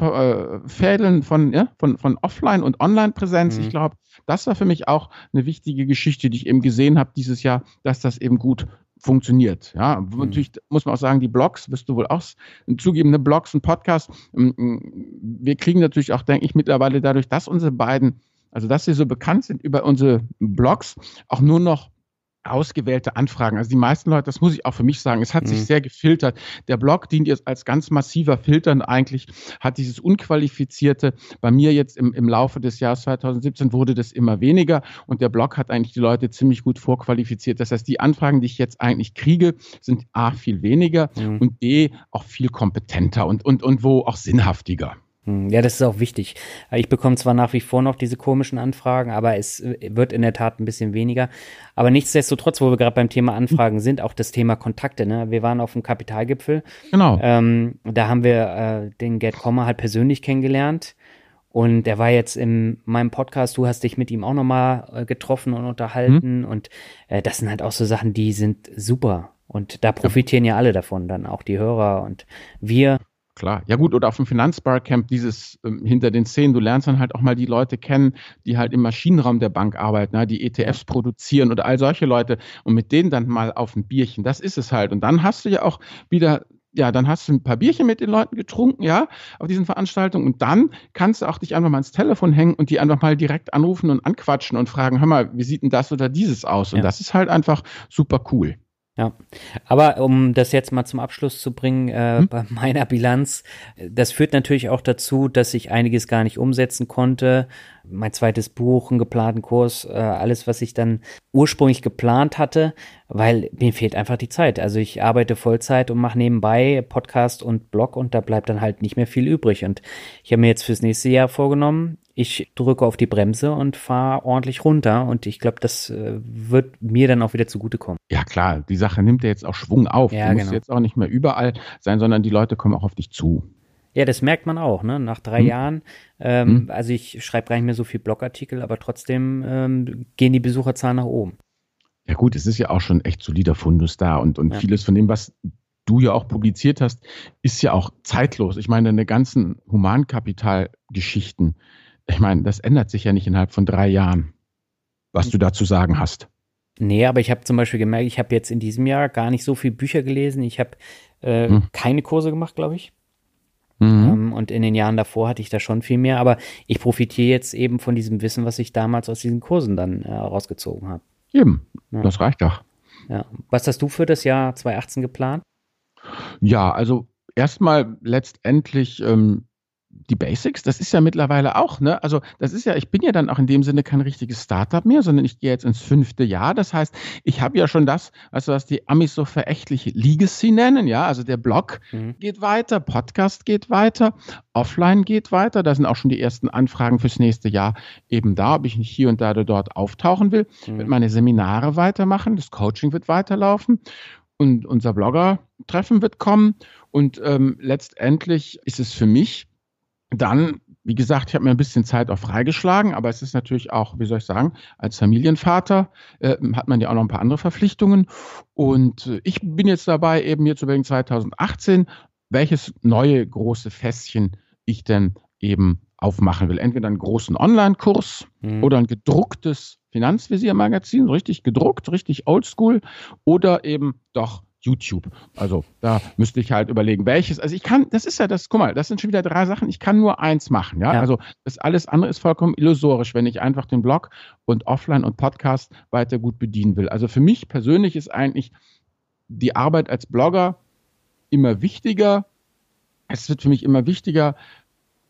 äh, 0.01 0.69
Fädeln 0.69 1.25
von, 1.25 1.53
ja, 1.53 1.69
von, 1.79 1.99
von 1.99 2.19
Offline 2.23 2.62
und 2.62 2.79
Online-Präsenz. 2.79 3.59
Mhm. 3.59 3.65
Ich 3.65 3.71
glaube, 3.71 3.97
das 4.27 4.47
war 4.47 4.55
für 4.55 4.65
mich 4.65 4.87
auch 4.87 5.11
eine 5.33 5.45
wichtige 5.45 5.87
Geschichte, 5.87 6.31
die 6.31 6.37
ich 6.37 6.47
eben 6.47 6.62
gesehen 6.62 7.01
habe 7.01 7.11
dieses 7.17 7.43
Jahr, 7.43 7.65
dass 7.83 7.99
das 7.99 8.19
eben 8.19 8.39
gut 8.39 8.69
funktioniert. 8.99 9.75
Ja, 9.77 10.01
mhm. 10.01 10.19
natürlich 10.19 10.53
muss 10.69 10.85
man 10.85 10.95
auch 10.95 10.99
sagen, 10.99 11.21
die 11.21 11.29
Blogs, 11.29 11.71
wirst 11.71 11.89
du 11.89 11.97
wohl 11.97 12.07
auch 12.07 12.23
zugeben, 12.79 13.11
ne, 13.11 13.19
Blogs 13.19 13.55
und 13.55 13.61
Podcasts. 13.61 14.11
Ähm, 14.37 14.81
wir 15.21 15.57
kriegen 15.57 15.81
natürlich 15.81 16.13
auch, 16.13 16.23
denke 16.23 16.45
ich, 16.45 16.55
mittlerweile 16.55 17.01
dadurch, 17.01 17.29
dass 17.29 17.49
unsere 17.49 17.73
beiden, 17.73 18.21
also 18.51 18.69
dass 18.69 18.85
sie 18.85 18.95
so 18.95 19.07
bekannt 19.07 19.45
sind 19.45 19.63
über 19.63 19.85
unsere 19.85 20.23
Blogs, 20.39 20.97
auch 21.29 21.41
nur 21.41 21.61
noch 21.61 21.91
ausgewählte 22.51 23.17
Anfragen. 23.17 23.59
Also 23.59 23.71
die 23.71 23.77
meisten 23.77 24.11
Leute, 24.11 24.25
das 24.25 24.41
muss 24.41 24.55
ich 24.55 24.65
auch 24.65 24.75
für 24.75 24.83
mich 24.83 25.01
sagen, 25.01 25.23
es 25.23 25.35
hat 25.35 25.45
mhm. 25.45 25.49
sich 25.49 25.65
sehr 25.65 25.81
gefiltert. 25.81 26.39
Der 26.69 26.77
Blog 26.77 27.09
dient 27.09 27.29
jetzt 27.29 27.47
als 27.47 27.65
ganz 27.65 27.91
massiver 27.91 28.39
Filtern 28.39 28.83
eigentlich, 28.83 29.27
hat 29.61 29.79
dieses 29.79 29.99
Unqualifizierte. 29.99 31.15
Bei 31.41 31.51
mir 31.51 31.73
jetzt 31.73 31.97
im, 31.97 32.13
im 32.13 32.29
Laufe 32.29 32.61
des 32.61 32.81
Jahres 32.81 33.03
2017 33.03 33.73
wurde 33.73 33.95
das 33.95 34.13
immer 34.13 34.41
weniger 34.41 34.83
und 35.07 35.21
der 35.21 35.29
Blog 35.29 35.57
hat 35.57 35.71
eigentlich 35.71 35.93
die 35.93 36.01
Leute 36.01 36.31
ziemlich 36.31 36.63
gut 36.63 36.79
vorqualifiziert. 36.79 37.61
Das 37.61 37.71
heißt, 37.71 37.87
die 37.87 38.01
Anfragen, 38.01 38.41
die 38.41 38.47
ich 38.47 38.59
jetzt 38.59 38.81
eigentlich 38.81 39.15
kriege, 39.15 39.55
sind 39.81 40.05
A, 40.13 40.33
viel 40.33 40.63
weniger 40.63 41.11
mhm. 41.17 41.39
und 41.39 41.61
B, 41.61 41.91
auch 42.11 42.25
viel 42.25 42.49
kompetenter 42.49 43.27
und, 43.27 43.45
und, 43.45 43.63
und 43.63 43.83
wo 43.83 44.01
auch 44.01 44.17
sinnhaftiger. 44.17 44.97
Hm, 45.27 45.51
ja, 45.51 45.61
das 45.61 45.75
ist 45.75 45.83
auch 45.83 45.99
wichtig. 45.99 46.37
Ich 46.73 46.89
bekomme 46.89 47.17
zwar 47.17 47.35
nach 47.35 47.53
wie 47.53 47.61
vor 47.61 47.83
noch 47.83 47.97
diese 47.97 48.17
komischen 48.17 48.59
Anfragen, 48.59 49.11
aber 49.11 49.37
es 49.37 49.61
äh, 49.61 49.91
wird 49.93 50.12
in 50.12 50.23
der 50.23 50.33
Tat 50.33 50.61
ein 50.61 50.65
bisschen 50.65 50.95
weniger. 50.95 51.29
Aber 51.75 51.91
nichtsdestotrotz, 51.91 52.61
wo 52.61 52.71
wir 52.71 52.77
gerade 52.77 52.95
beim 52.95 53.09
Thema 53.09 53.35
Anfragen 53.35 53.81
sind, 53.81 54.01
auch 54.01 54.15
das 54.15 54.31
Thema 54.31 54.57
Kontakte. 54.57 55.05
Ne? 55.05 55.31
Wir 55.31 55.43
waren 55.43 55.61
auf 55.61 55.73
dem 55.73 55.83
Kapitalgipfel. 55.83 56.62
Genau. 56.91 57.19
Ähm, 57.21 57.81
da 57.85 58.09
haben 58.09 58.25
wir 58.25 58.47
äh, 58.87 58.91
den 59.01 59.19
Gerd 59.19 59.37
Kommer 59.37 59.67
halt 59.67 59.77
persönlich 59.77 60.23
kennengelernt. 60.23 60.95
Und 61.51 61.85
der 61.85 61.99
war 61.99 62.11
jetzt 62.11 62.37
in 62.37 62.83
meinem 62.85 63.11
Podcast, 63.11 63.57
du 63.57 63.67
hast 63.67 63.83
dich 63.83 63.97
mit 63.97 64.11
ihm 64.11 64.25
auch 64.25 64.35
nochmal 64.35 64.89
äh, 64.93 65.05
getroffen 65.07 65.55
und 65.55 65.65
unterhalten. 65.65 66.41
Mhm. 66.41 66.45
Und 66.45 66.71
äh, 67.09 67.23
das 67.23 67.39
sind 67.39 67.49
halt 67.49 67.62
auch 67.62 67.73
so 67.73 67.85
Sachen, 67.85 68.12
die 68.12 68.33
sind 68.33 68.71
super. 68.77 69.31
Und 69.49 69.83
da 69.83 69.93
profitieren 69.93 70.45
ja. 70.45 70.53
ja 70.53 70.59
alle 70.59 70.73
davon, 70.73 71.09
dann 71.09 71.27
auch 71.27 71.43
die 71.43 71.59
Hörer 71.59 72.03
und 72.03 72.27
wir. 72.61 72.99
Klar. 73.37 73.62
Ja 73.66 73.77
gut, 73.77 73.92
oder 73.92 74.09
auf 74.09 74.16
dem 74.16 74.25
Finanzbarcamp 74.25 75.09
dieses 75.09 75.59
ähm, 75.62 75.85
hinter 75.85 76.11
den 76.11 76.25
Szenen, 76.25 76.55
du 76.55 76.61
lernst 76.61 76.88
dann 76.88 76.99
halt 76.99 77.14
auch 77.14 77.20
mal 77.20 77.35
die 77.35 77.44
Leute 77.44 77.77
kennen, 77.77 78.14
die 78.46 78.57
halt 78.57 78.72
im 78.72 78.81
Maschinenraum 78.81 79.40
der 79.40 79.51
Bank 79.51 79.77
arbeiten, 79.77 80.16
ne, 80.16 80.27
die 80.27 80.42
ETFs 80.42 80.87
produzieren 80.87 81.53
oder 81.53 81.66
all 81.66 81.79
solche 81.79 82.07
Leute 82.07 82.38
und 82.64 82.72
mit 82.72 82.92
denen 82.92 83.11
dann 83.11 83.29
mal 83.29 83.53
auf 83.53 83.77
ein 83.77 83.87
Bierchen. 83.87 84.25
Das 84.25 84.40
ist 84.40 84.57
es 84.57 84.72
halt. 84.72 84.90
Und 84.90 85.03
dann 85.03 85.22
hast 85.22 85.44
du 85.44 85.51
ja 85.51 85.62
auch 85.62 85.81
wieder 86.09 86.46
ja, 86.72 86.92
dann 86.92 87.09
hast 87.09 87.29
du 87.29 87.33
ein 87.33 87.42
paar 87.42 87.57
Bierchen 87.57 87.87
mit 87.87 88.01
den 88.01 88.11
Leuten 88.11 88.37
getrunken, 88.37 88.83
ja, 88.83 89.09
auf 89.38 89.49
diesen 89.49 89.64
Veranstaltungen 89.64 90.27
und 90.27 90.42
dann 90.42 90.70
kannst 90.92 91.22
du 91.22 91.27
auch 91.27 91.38
dich 91.38 91.57
einfach 91.57 91.70
mal 91.70 91.79
ins 91.79 91.90
Telefon 91.90 92.33
hängen 92.33 92.53
und 92.53 92.68
die 92.68 92.81
einfach 92.81 93.01
mal 93.01 93.16
direkt 93.16 93.55
anrufen 93.55 93.88
und 93.88 94.05
anquatschen 94.05 94.59
und 94.59 94.68
fragen, 94.68 95.01
hör 95.01 95.07
mal, 95.07 95.31
wie 95.33 95.44
sieht 95.44 95.62
denn 95.62 95.70
das 95.70 95.90
oder 95.90 96.11
dieses 96.11 96.44
aus? 96.44 96.75
Und 96.75 96.79
ja. 96.79 96.83
das 96.83 97.01
ist 97.01 97.14
halt 97.14 97.31
einfach 97.31 97.62
super 97.88 98.22
cool. 98.31 98.57
Ja, 98.99 99.13
aber 99.67 99.99
um 99.99 100.33
das 100.33 100.53
jetzt 100.53 100.73
mal 100.73 100.87
zum 100.87 101.01
Abschluss 101.01 101.43
zu 101.43 101.53
bringen, 101.53 101.89
äh, 101.89 102.21
hm? 102.21 102.29
bei 102.29 102.45
meiner 102.49 102.87
Bilanz, 102.87 103.45
das 103.77 104.11
führt 104.11 104.33
natürlich 104.33 104.71
auch 104.71 104.81
dazu, 104.81 105.29
dass 105.29 105.53
ich 105.53 105.71
einiges 105.71 106.09
gar 106.09 106.25
nicht 106.25 106.39
umsetzen 106.39 106.89
konnte. 106.89 107.47
Mein 107.90 108.12
zweites 108.12 108.49
Buch, 108.49 108.90
einen 108.90 108.99
geplanten 108.99 109.42
Kurs, 109.42 109.85
äh, 109.85 109.92
alles, 109.92 110.46
was 110.46 110.62
ich 110.62 110.75
dann 110.75 111.01
ursprünglich 111.33 111.83
geplant 111.83 112.38
hatte, 112.38 112.75
weil 113.09 113.51
mir 113.53 113.72
fehlt 113.72 113.94
einfach 113.94 114.16
die 114.16 114.29
Zeit. 114.29 114.59
Also 114.59 114.79
ich 114.79 115.03
arbeite 115.03 115.37
Vollzeit 115.37 115.90
und 115.90 115.99
mache 115.99 116.18
nebenbei 116.18 116.85
Podcast 116.88 117.42
und 117.42 117.70
Blog 117.70 117.96
und 117.96 118.14
da 118.14 118.20
bleibt 118.20 118.49
dann 118.49 118.61
halt 118.61 118.83
nicht 118.83 118.96
mehr 118.96 119.07
viel 119.07 119.27
übrig. 119.27 119.64
Und 119.64 119.83
ich 120.25 120.33
habe 120.33 120.40
mir 120.40 120.49
jetzt 120.49 120.64
fürs 120.64 120.83
nächste 120.83 121.09
Jahr 121.09 121.29
vorgenommen, 121.29 121.99
ich 122.18 122.51
drücke 122.55 122.87
auf 122.87 122.96
die 122.96 123.07
Bremse 123.07 123.53
und 123.53 123.77
fahre 123.77 124.25
ordentlich 124.25 124.64
runter. 124.64 125.05
Und 125.05 125.27
ich 125.27 125.38
glaube, 125.38 125.59
das 125.61 125.90
äh, 125.90 126.18
wird 126.22 126.81
mir 126.81 127.09
dann 127.09 127.20
auch 127.20 127.35
wieder 127.35 127.46
zugutekommen. 127.46 127.99
Ja, 128.11 128.25
klar, 128.25 128.64
die 128.66 128.77
Sache 128.77 129.03
nimmt 129.03 129.22
ja 129.22 129.29
jetzt 129.29 129.44
auch 129.44 129.55
Schwung 129.55 129.87
auf. 129.87 130.12
Ja, 130.12 130.29
du 130.29 130.33
musst 130.33 130.46
genau. 130.46 130.55
jetzt 130.55 130.70
auch 130.70 130.81
nicht 130.81 130.96
mehr 130.96 131.09
überall 131.09 131.53
sein, 131.79 131.99
sondern 131.99 132.22
die 132.22 132.31
Leute 132.31 132.57
kommen 132.57 132.75
auch 132.75 132.85
auf 132.85 132.94
dich 132.94 133.11
zu. 133.11 133.42
Ja, 133.97 134.05
das 134.05 134.21
merkt 134.21 134.45
man 134.45 134.59
auch, 134.59 134.83
ne? 134.83 135.01
Nach 135.01 135.21
drei 135.21 135.41
hm. 135.41 135.47
Jahren. 135.47 135.83
Ähm, 136.21 136.49
hm. 136.49 136.71
Also 136.71 136.93
ich 136.93 137.25
schreibe 137.25 137.49
gar 137.49 137.57
nicht 137.57 137.65
mehr 137.65 137.75
so 137.75 137.83
viel 137.83 137.99
Blogartikel, 137.99 138.61
aber 138.61 138.79
trotzdem 138.79 139.43
ähm, 139.49 140.05
gehen 140.19 140.35
die 140.35 140.41
Besucherzahlen 140.41 140.97
nach 140.97 141.07
oben. 141.07 141.39
Ja 142.07 142.13
gut, 142.13 142.37
es 142.37 142.47
ist 142.47 142.59
ja 142.59 142.69
auch 142.69 142.83
schon 142.83 143.03
echt 143.07 143.23
solider 143.23 143.55
Fundus 143.55 143.97
da 143.97 144.19
und, 144.19 144.39
und 144.39 144.53
ja. 144.53 144.61
vieles 144.61 144.85
von 144.85 144.95
dem, 144.95 145.09
was 145.09 145.35
du 145.87 146.01
ja 146.01 146.13
auch 146.13 146.29
publiziert 146.29 146.83
hast, 146.83 147.07
ist 147.41 147.63
ja 147.63 147.73
auch 147.73 147.89
zeitlos. 148.03 148.59
Ich 148.59 148.69
meine, 148.69 148.91
deine 148.91 149.07
ganzen 149.07 149.63
Humankapitalgeschichten, 149.67 151.57
ich 152.07 152.21
meine, 152.21 152.43
das 152.43 152.59
ändert 152.59 152.91
sich 152.91 153.05
ja 153.05 153.15
nicht 153.15 153.27
innerhalb 153.27 153.53
von 153.53 153.65
drei 153.65 153.89
Jahren, 153.89 154.35
was 155.13 155.31
du 155.31 155.39
dazu 155.39 155.65
sagen 155.65 155.99
hast. 155.99 156.29
Nee, 156.79 157.07
aber 157.07 157.21
ich 157.21 157.31
habe 157.31 157.45
zum 157.45 157.57
Beispiel 157.57 157.79
gemerkt, 157.79 158.07
ich 158.07 158.19
habe 158.19 158.35
jetzt 158.35 158.51
in 158.51 158.61
diesem 158.61 158.85
Jahr 158.85 159.09
gar 159.09 159.31
nicht 159.31 159.43
so 159.43 159.55
viele 159.55 159.75
Bücher 159.75 160.03
gelesen. 160.03 160.43
Ich 160.43 160.61
habe 160.61 160.73
äh, 161.23 161.49
hm. 161.49 161.63
keine 161.73 162.03
Kurse 162.03 162.29
gemacht, 162.29 162.57
glaube 162.57 162.77
ich. 162.77 162.93
Mhm. 163.79 163.89
Ähm, 163.89 164.33
und 164.33 164.51
in 164.51 164.62
den 164.62 164.75
Jahren 164.75 164.97
davor 164.97 165.29
hatte 165.29 165.43
ich 165.43 165.51
da 165.51 165.61
schon 165.61 165.83
viel 165.83 165.99
mehr, 165.99 166.19
aber 166.19 166.39
ich 166.67 166.81
profitiere 166.81 167.29
jetzt 167.29 167.55
eben 167.55 167.79
von 167.79 167.95
diesem 167.95 168.23
Wissen, 168.23 168.45
was 168.45 168.59
ich 168.59 168.73
damals 168.73 169.09
aus 169.09 169.21
diesen 169.21 169.41
Kursen 169.41 169.77
dann 169.77 170.03
äh, 170.03 170.12
rausgezogen 170.12 170.89
habe. 170.89 171.03
Eben, 171.33 171.67
ja. 171.91 172.03
das 172.03 172.21
reicht 172.21 172.41
doch. 172.41 172.62
Ja. 173.09 173.27
Was 173.51 173.67
hast 173.67 173.83
du 173.83 173.89
für 173.89 174.07
das 174.07 174.25
Jahr 174.25 174.55
2018 174.55 175.03
geplant? 175.03 175.43
Ja, 176.41 176.73
also 176.73 177.07
erstmal 177.35 177.97
letztendlich 178.01 179.03
ähm, 179.03 179.45
die 180.11 180.17
Basics, 180.17 180.63
das 180.63 180.81
ist 180.81 180.93
ja 180.93 181.01
mittlerweile 181.01 181.57
auch, 181.57 181.81
ne? 181.81 182.03
Also 182.03 182.21
das 182.39 182.53
ist 182.53 182.65
ja, 182.65 182.77
ich 182.77 182.91
bin 182.91 183.03
ja 183.03 183.13
dann 183.13 183.29
auch 183.29 183.39
in 183.39 183.47
dem 183.47 183.63
Sinne 183.63 183.83
kein 183.83 184.01
richtiges 184.01 184.43
Startup 184.43 184.85
mehr, 184.85 185.03
sondern 185.03 185.25
ich 185.25 185.39
gehe 185.39 185.51
jetzt 185.51 185.65
ins 185.65 185.81
fünfte 185.81 186.25
Jahr. 186.25 186.55
Das 186.55 186.73
heißt, 186.73 186.95
ich 187.25 187.41
habe 187.41 187.59
ja 187.59 187.69
schon 187.69 187.87
das, 187.87 188.13
also 188.31 188.53
was 188.53 188.67
die 188.67 188.89
Amis 188.89 189.15
so 189.15 189.25
verächtlich 189.25 189.93
Legacy 189.95 190.51
nennen, 190.51 190.87
ja, 190.87 191.07
also 191.07 191.23
der 191.23 191.37
Blog 191.37 191.81
mhm. 191.93 192.15
geht 192.19 192.41
weiter, 192.41 192.81
Podcast 192.81 193.47
geht 193.47 193.71
weiter, 193.71 194.15
Offline 194.53 195.05
geht 195.05 195.33
weiter. 195.33 195.63
Da 195.63 195.75
sind 195.75 195.87
auch 195.87 195.97
schon 195.97 196.11
die 196.11 196.21
ersten 196.21 196.49
Anfragen 196.49 196.99
fürs 196.99 197.19
nächste 197.19 197.49
Jahr 197.49 197.75
eben 198.09 198.35
da, 198.35 198.57
ob 198.57 198.67
ich 198.67 198.77
nicht 198.77 198.91
hier 198.91 199.09
und 199.09 199.21
da 199.21 199.31
oder 199.31 199.45
dort 199.45 199.77
auftauchen 199.77 200.33
will. 200.33 200.47
Mhm. 200.67 200.79
Wird 200.79 200.89
meine 200.89 201.11
Seminare 201.11 201.77
weitermachen, 201.77 202.37
das 202.37 202.51
Coaching 202.51 202.93
wird 202.93 203.09
weiterlaufen 203.09 203.81
und 204.37 204.67
unser 204.67 204.93
Blogger-Treffen 204.93 206.03
wird 206.03 206.19
kommen. 206.19 206.55
Und 206.91 207.21
ähm, 207.25 207.57
letztendlich 207.61 208.61
ist 208.65 208.81
es 208.81 208.93
für 208.93 209.07
mich 209.07 209.47
dann, 210.11 210.61
wie 210.85 210.95
gesagt, 210.95 211.31
ich 211.31 211.35
habe 211.35 211.45
mir 211.45 211.51
ein 211.51 211.57
bisschen 211.57 211.85
Zeit 211.85 212.11
auch 212.11 212.19
freigeschlagen, 212.19 212.95
aber 212.95 213.09
es 213.09 213.23
ist 213.23 213.35
natürlich 213.35 213.73
auch, 213.73 213.99
wie 213.99 214.07
soll 214.07 214.19
ich 214.19 214.25
sagen, 214.25 214.53
als 214.79 214.99
Familienvater 214.99 215.90
äh, 216.21 216.37
hat 216.55 216.69
man 216.69 216.81
ja 216.81 216.90
auch 216.90 216.95
noch 216.95 217.03
ein 217.03 217.09
paar 217.09 217.21
andere 217.21 217.38
Verpflichtungen. 217.38 218.07
Und 218.55 219.07
äh, 219.07 219.21
ich 219.25 219.40
bin 219.42 219.66
jetzt 219.66 219.88
dabei, 219.88 220.23
eben 220.23 220.47
jetzt 220.47 220.62
übrigens 220.62 220.88
2018, 220.88 221.87
welches 222.31 222.73
neue 222.83 223.27
große 223.27 223.71
Fässchen 223.71 224.37
ich 224.64 224.85
denn 224.85 225.14
eben 225.40 225.81
aufmachen 225.99 226.49
will. 226.49 226.59
Entweder 226.59 226.88
einen 226.88 226.99
großen 226.99 227.37
Online-Kurs 227.37 228.27
mhm. 228.40 228.62
oder 228.62 228.79
ein 228.79 228.87
gedrucktes 228.87 229.79
Finanzvisier-Magazin, 229.92 231.09
richtig 231.09 231.42
gedruckt, 231.42 231.90
richtig 231.90 232.27
oldschool, 232.27 232.81
oder 233.25 233.64
eben 233.64 234.01
doch 234.12 234.42
YouTube. 234.66 235.09
Also 235.37 235.64
da 235.81 236.00
müsste 236.16 236.40
ich 236.40 236.52
halt 236.52 236.68
überlegen, 236.68 237.07
welches. 237.07 237.40
Also 237.40 237.55
ich 237.55 237.62
kann, 237.62 237.87
das 237.90 238.05
ist 238.05 238.18
ja 238.18 238.26
das, 238.26 238.48
guck 238.48 238.61
mal, 238.61 238.74
das 238.74 238.88
sind 238.88 239.00
schon 239.00 239.09
wieder 239.09 239.22
drei 239.22 239.46
Sachen. 239.46 239.68
Ich 239.68 239.79
kann 239.79 239.98
nur 239.98 240.20
eins 240.20 240.50
machen, 240.50 240.81
ja. 240.81 240.92
ja. 240.92 241.00
Also 241.00 241.18
das 241.44 241.59
alles 241.59 241.87
andere 241.87 242.11
ist 242.11 242.18
vollkommen 242.18 242.55
illusorisch, 242.57 243.14
wenn 243.14 243.26
ich 243.26 243.40
einfach 243.40 243.66
den 243.66 243.83
Blog 243.83 244.11
und 244.44 244.66
Offline 244.66 245.05
und 245.05 245.16
Podcast 245.16 245.72
weiter 245.90 246.18
gut 246.18 246.38
bedienen 246.38 246.76
will. 246.76 246.88
Also 246.88 247.09
für 247.09 247.20
mich 247.20 247.48
persönlich 247.48 247.96
ist 247.96 248.12
eigentlich 248.12 248.52
die 249.29 249.57
Arbeit 249.57 249.88
als 249.88 250.07
Blogger 250.07 250.59
immer 251.31 251.62
wichtiger. 251.62 252.26
Es 253.09 253.29
wird 253.29 253.42
für 253.42 253.48
mich 253.48 253.62
immer 253.62 253.87
wichtiger, 253.87 254.37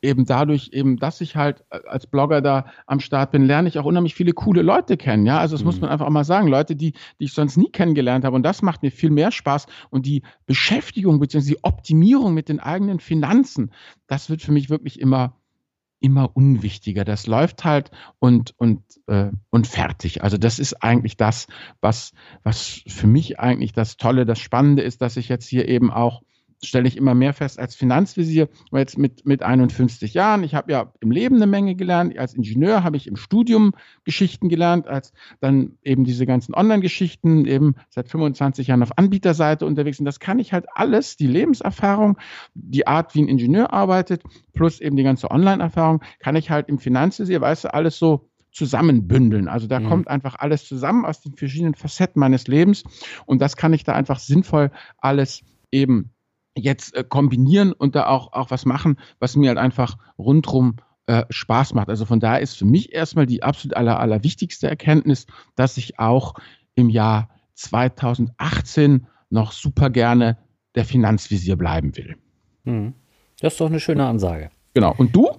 eben 0.02 0.24
dadurch 0.24 0.70
eben, 0.72 0.96
dass 0.96 1.20
ich 1.20 1.36
halt 1.36 1.64
äh, 1.70 1.78
als 1.86 2.06
Blogger 2.06 2.40
da 2.40 2.66
am 2.86 3.00
Start 3.00 3.32
bin, 3.32 3.44
lerne 3.44 3.68
ich 3.68 3.78
auch 3.78 3.84
unheimlich 3.84 4.14
viele 4.14 4.32
coole 4.32 4.62
Leute 4.62 4.96
kennen. 4.96 5.26
Ja, 5.26 5.38
also 5.38 5.54
das 5.54 5.62
mhm. 5.62 5.66
muss 5.66 5.80
man 5.80 5.90
einfach 5.90 6.06
auch 6.06 6.10
mal 6.10 6.24
sagen. 6.24 6.48
Leute, 6.48 6.76
die, 6.76 6.92
die 7.20 7.24
ich 7.24 7.32
sonst 7.32 7.56
nie 7.56 7.70
kennengelernt 7.70 8.24
habe. 8.24 8.36
Und 8.36 8.42
das 8.42 8.62
macht 8.62 8.82
mir 8.82 8.90
viel 8.90 9.10
mehr 9.10 9.30
Spaß. 9.30 9.66
Und 9.90 10.06
die 10.06 10.22
Beschäftigung 10.46 11.18
bzw. 11.20 11.50
die 11.50 11.64
Optimierung 11.64 12.34
mit 12.34 12.48
den 12.48 12.60
eigenen 12.60 13.00
Finanzen, 13.00 13.72
das 14.06 14.30
wird 14.30 14.42
für 14.42 14.52
mich 14.52 14.70
wirklich 14.70 15.00
immer 15.00 15.36
immer 15.98 16.36
unwichtiger. 16.36 17.04
Das 17.04 17.26
läuft 17.26 17.64
halt 17.64 17.90
und 18.18 18.54
und 18.58 18.82
äh, 19.06 19.30
und 19.50 19.66
fertig. 19.66 20.22
Also 20.22 20.36
das 20.36 20.58
ist 20.58 20.82
eigentlich 20.82 21.16
das, 21.16 21.46
was 21.80 22.12
was 22.42 22.82
für 22.86 23.06
mich 23.06 23.40
eigentlich 23.40 23.72
das 23.72 23.96
Tolle, 23.96 24.26
das 24.26 24.38
Spannende 24.38 24.82
ist, 24.82 25.00
dass 25.00 25.16
ich 25.16 25.28
jetzt 25.28 25.48
hier 25.48 25.68
eben 25.68 25.90
auch 25.90 26.22
stelle 26.62 26.88
ich 26.88 26.96
immer 26.96 27.14
mehr 27.14 27.32
fest 27.32 27.58
als 27.58 27.74
Finanzvisier, 27.74 28.48
jetzt 28.72 28.98
mit, 28.98 29.26
mit 29.26 29.42
51 29.42 30.14
Jahren. 30.14 30.42
Ich 30.42 30.54
habe 30.54 30.72
ja 30.72 30.92
im 31.00 31.10
Leben 31.10 31.36
eine 31.36 31.46
Menge 31.46 31.74
gelernt. 31.74 32.16
Als 32.18 32.34
Ingenieur 32.34 32.82
habe 32.82 32.96
ich 32.96 33.06
im 33.06 33.16
Studium 33.16 33.72
Geschichten 34.04 34.48
gelernt, 34.48 34.88
als 34.88 35.12
dann 35.40 35.72
eben 35.82 36.04
diese 36.04 36.26
ganzen 36.26 36.54
Online-Geschichten, 36.54 37.46
eben 37.46 37.74
seit 37.90 38.08
25 38.08 38.68
Jahren 38.68 38.82
auf 38.82 38.96
Anbieterseite 38.96 39.66
unterwegs. 39.66 39.98
Und 39.98 40.06
das 40.06 40.20
kann 40.20 40.38
ich 40.38 40.52
halt 40.52 40.66
alles, 40.74 41.16
die 41.16 41.26
Lebenserfahrung, 41.26 42.18
die 42.54 42.86
Art, 42.86 43.14
wie 43.14 43.22
ein 43.22 43.28
Ingenieur 43.28 43.72
arbeitet, 43.72 44.22
plus 44.52 44.80
eben 44.80 44.96
die 44.96 45.04
ganze 45.04 45.30
Online-Erfahrung, 45.30 46.02
kann 46.20 46.36
ich 46.36 46.50
halt 46.50 46.68
im 46.68 46.78
Finanzvisier, 46.78 47.40
weißt 47.40 47.64
du, 47.64 47.74
alles 47.74 47.98
so 47.98 48.28
zusammenbündeln. 48.56 49.48
Also 49.48 49.66
da 49.66 49.80
mhm. 49.80 49.88
kommt 49.88 50.08
einfach 50.08 50.36
alles 50.38 50.66
zusammen 50.66 51.04
aus 51.04 51.20
den 51.20 51.34
verschiedenen 51.34 51.74
Facetten 51.74 52.18
meines 52.18 52.46
Lebens 52.46 52.84
und 53.26 53.42
das 53.42 53.56
kann 53.56 53.74
ich 53.74 53.84
da 53.84 53.92
einfach 53.92 54.18
sinnvoll 54.18 54.70
alles 54.98 55.42
eben 55.70 56.10
jetzt 56.56 56.94
äh, 56.96 57.04
kombinieren 57.04 57.72
und 57.72 57.94
da 57.94 58.06
auch, 58.06 58.32
auch 58.32 58.50
was 58.50 58.64
machen, 58.64 58.98
was 59.18 59.36
mir 59.36 59.48
halt 59.48 59.58
einfach 59.58 59.98
rundrum 60.18 60.76
äh, 61.06 61.24
Spaß 61.30 61.74
macht. 61.74 61.88
Also 61.88 62.04
von 62.04 62.20
daher 62.20 62.40
ist 62.40 62.56
für 62.56 62.64
mich 62.64 62.92
erstmal 62.92 63.26
die 63.26 63.42
absolut 63.42 63.76
aller, 63.76 64.00
allerwichtigste 64.00 64.68
Erkenntnis, 64.68 65.26
dass 65.54 65.76
ich 65.76 65.98
auch 65.98 66.34
im 66.74 66.90
Jahr 66.90 67.28
2018 67.54 69.06
noch 69.30 69.52
super 69.52 69.90
gerne 69.90 70.38
der 70.74 70.84
Finanzvisier 70.84 71.56
bleiben 71.56 71.96
will. 71.96 72.16
Mhm. 72.64 72.94
Das 73.40 73.54
ist 73.54 73.60
doch 73.60 73.66
eine 73.66 73.80
schöne 73.80 74.06
Ansage. 74.06 74.50
Genau. 74.74 74.94
Und 74.96 75.14
du? 75.14 75.30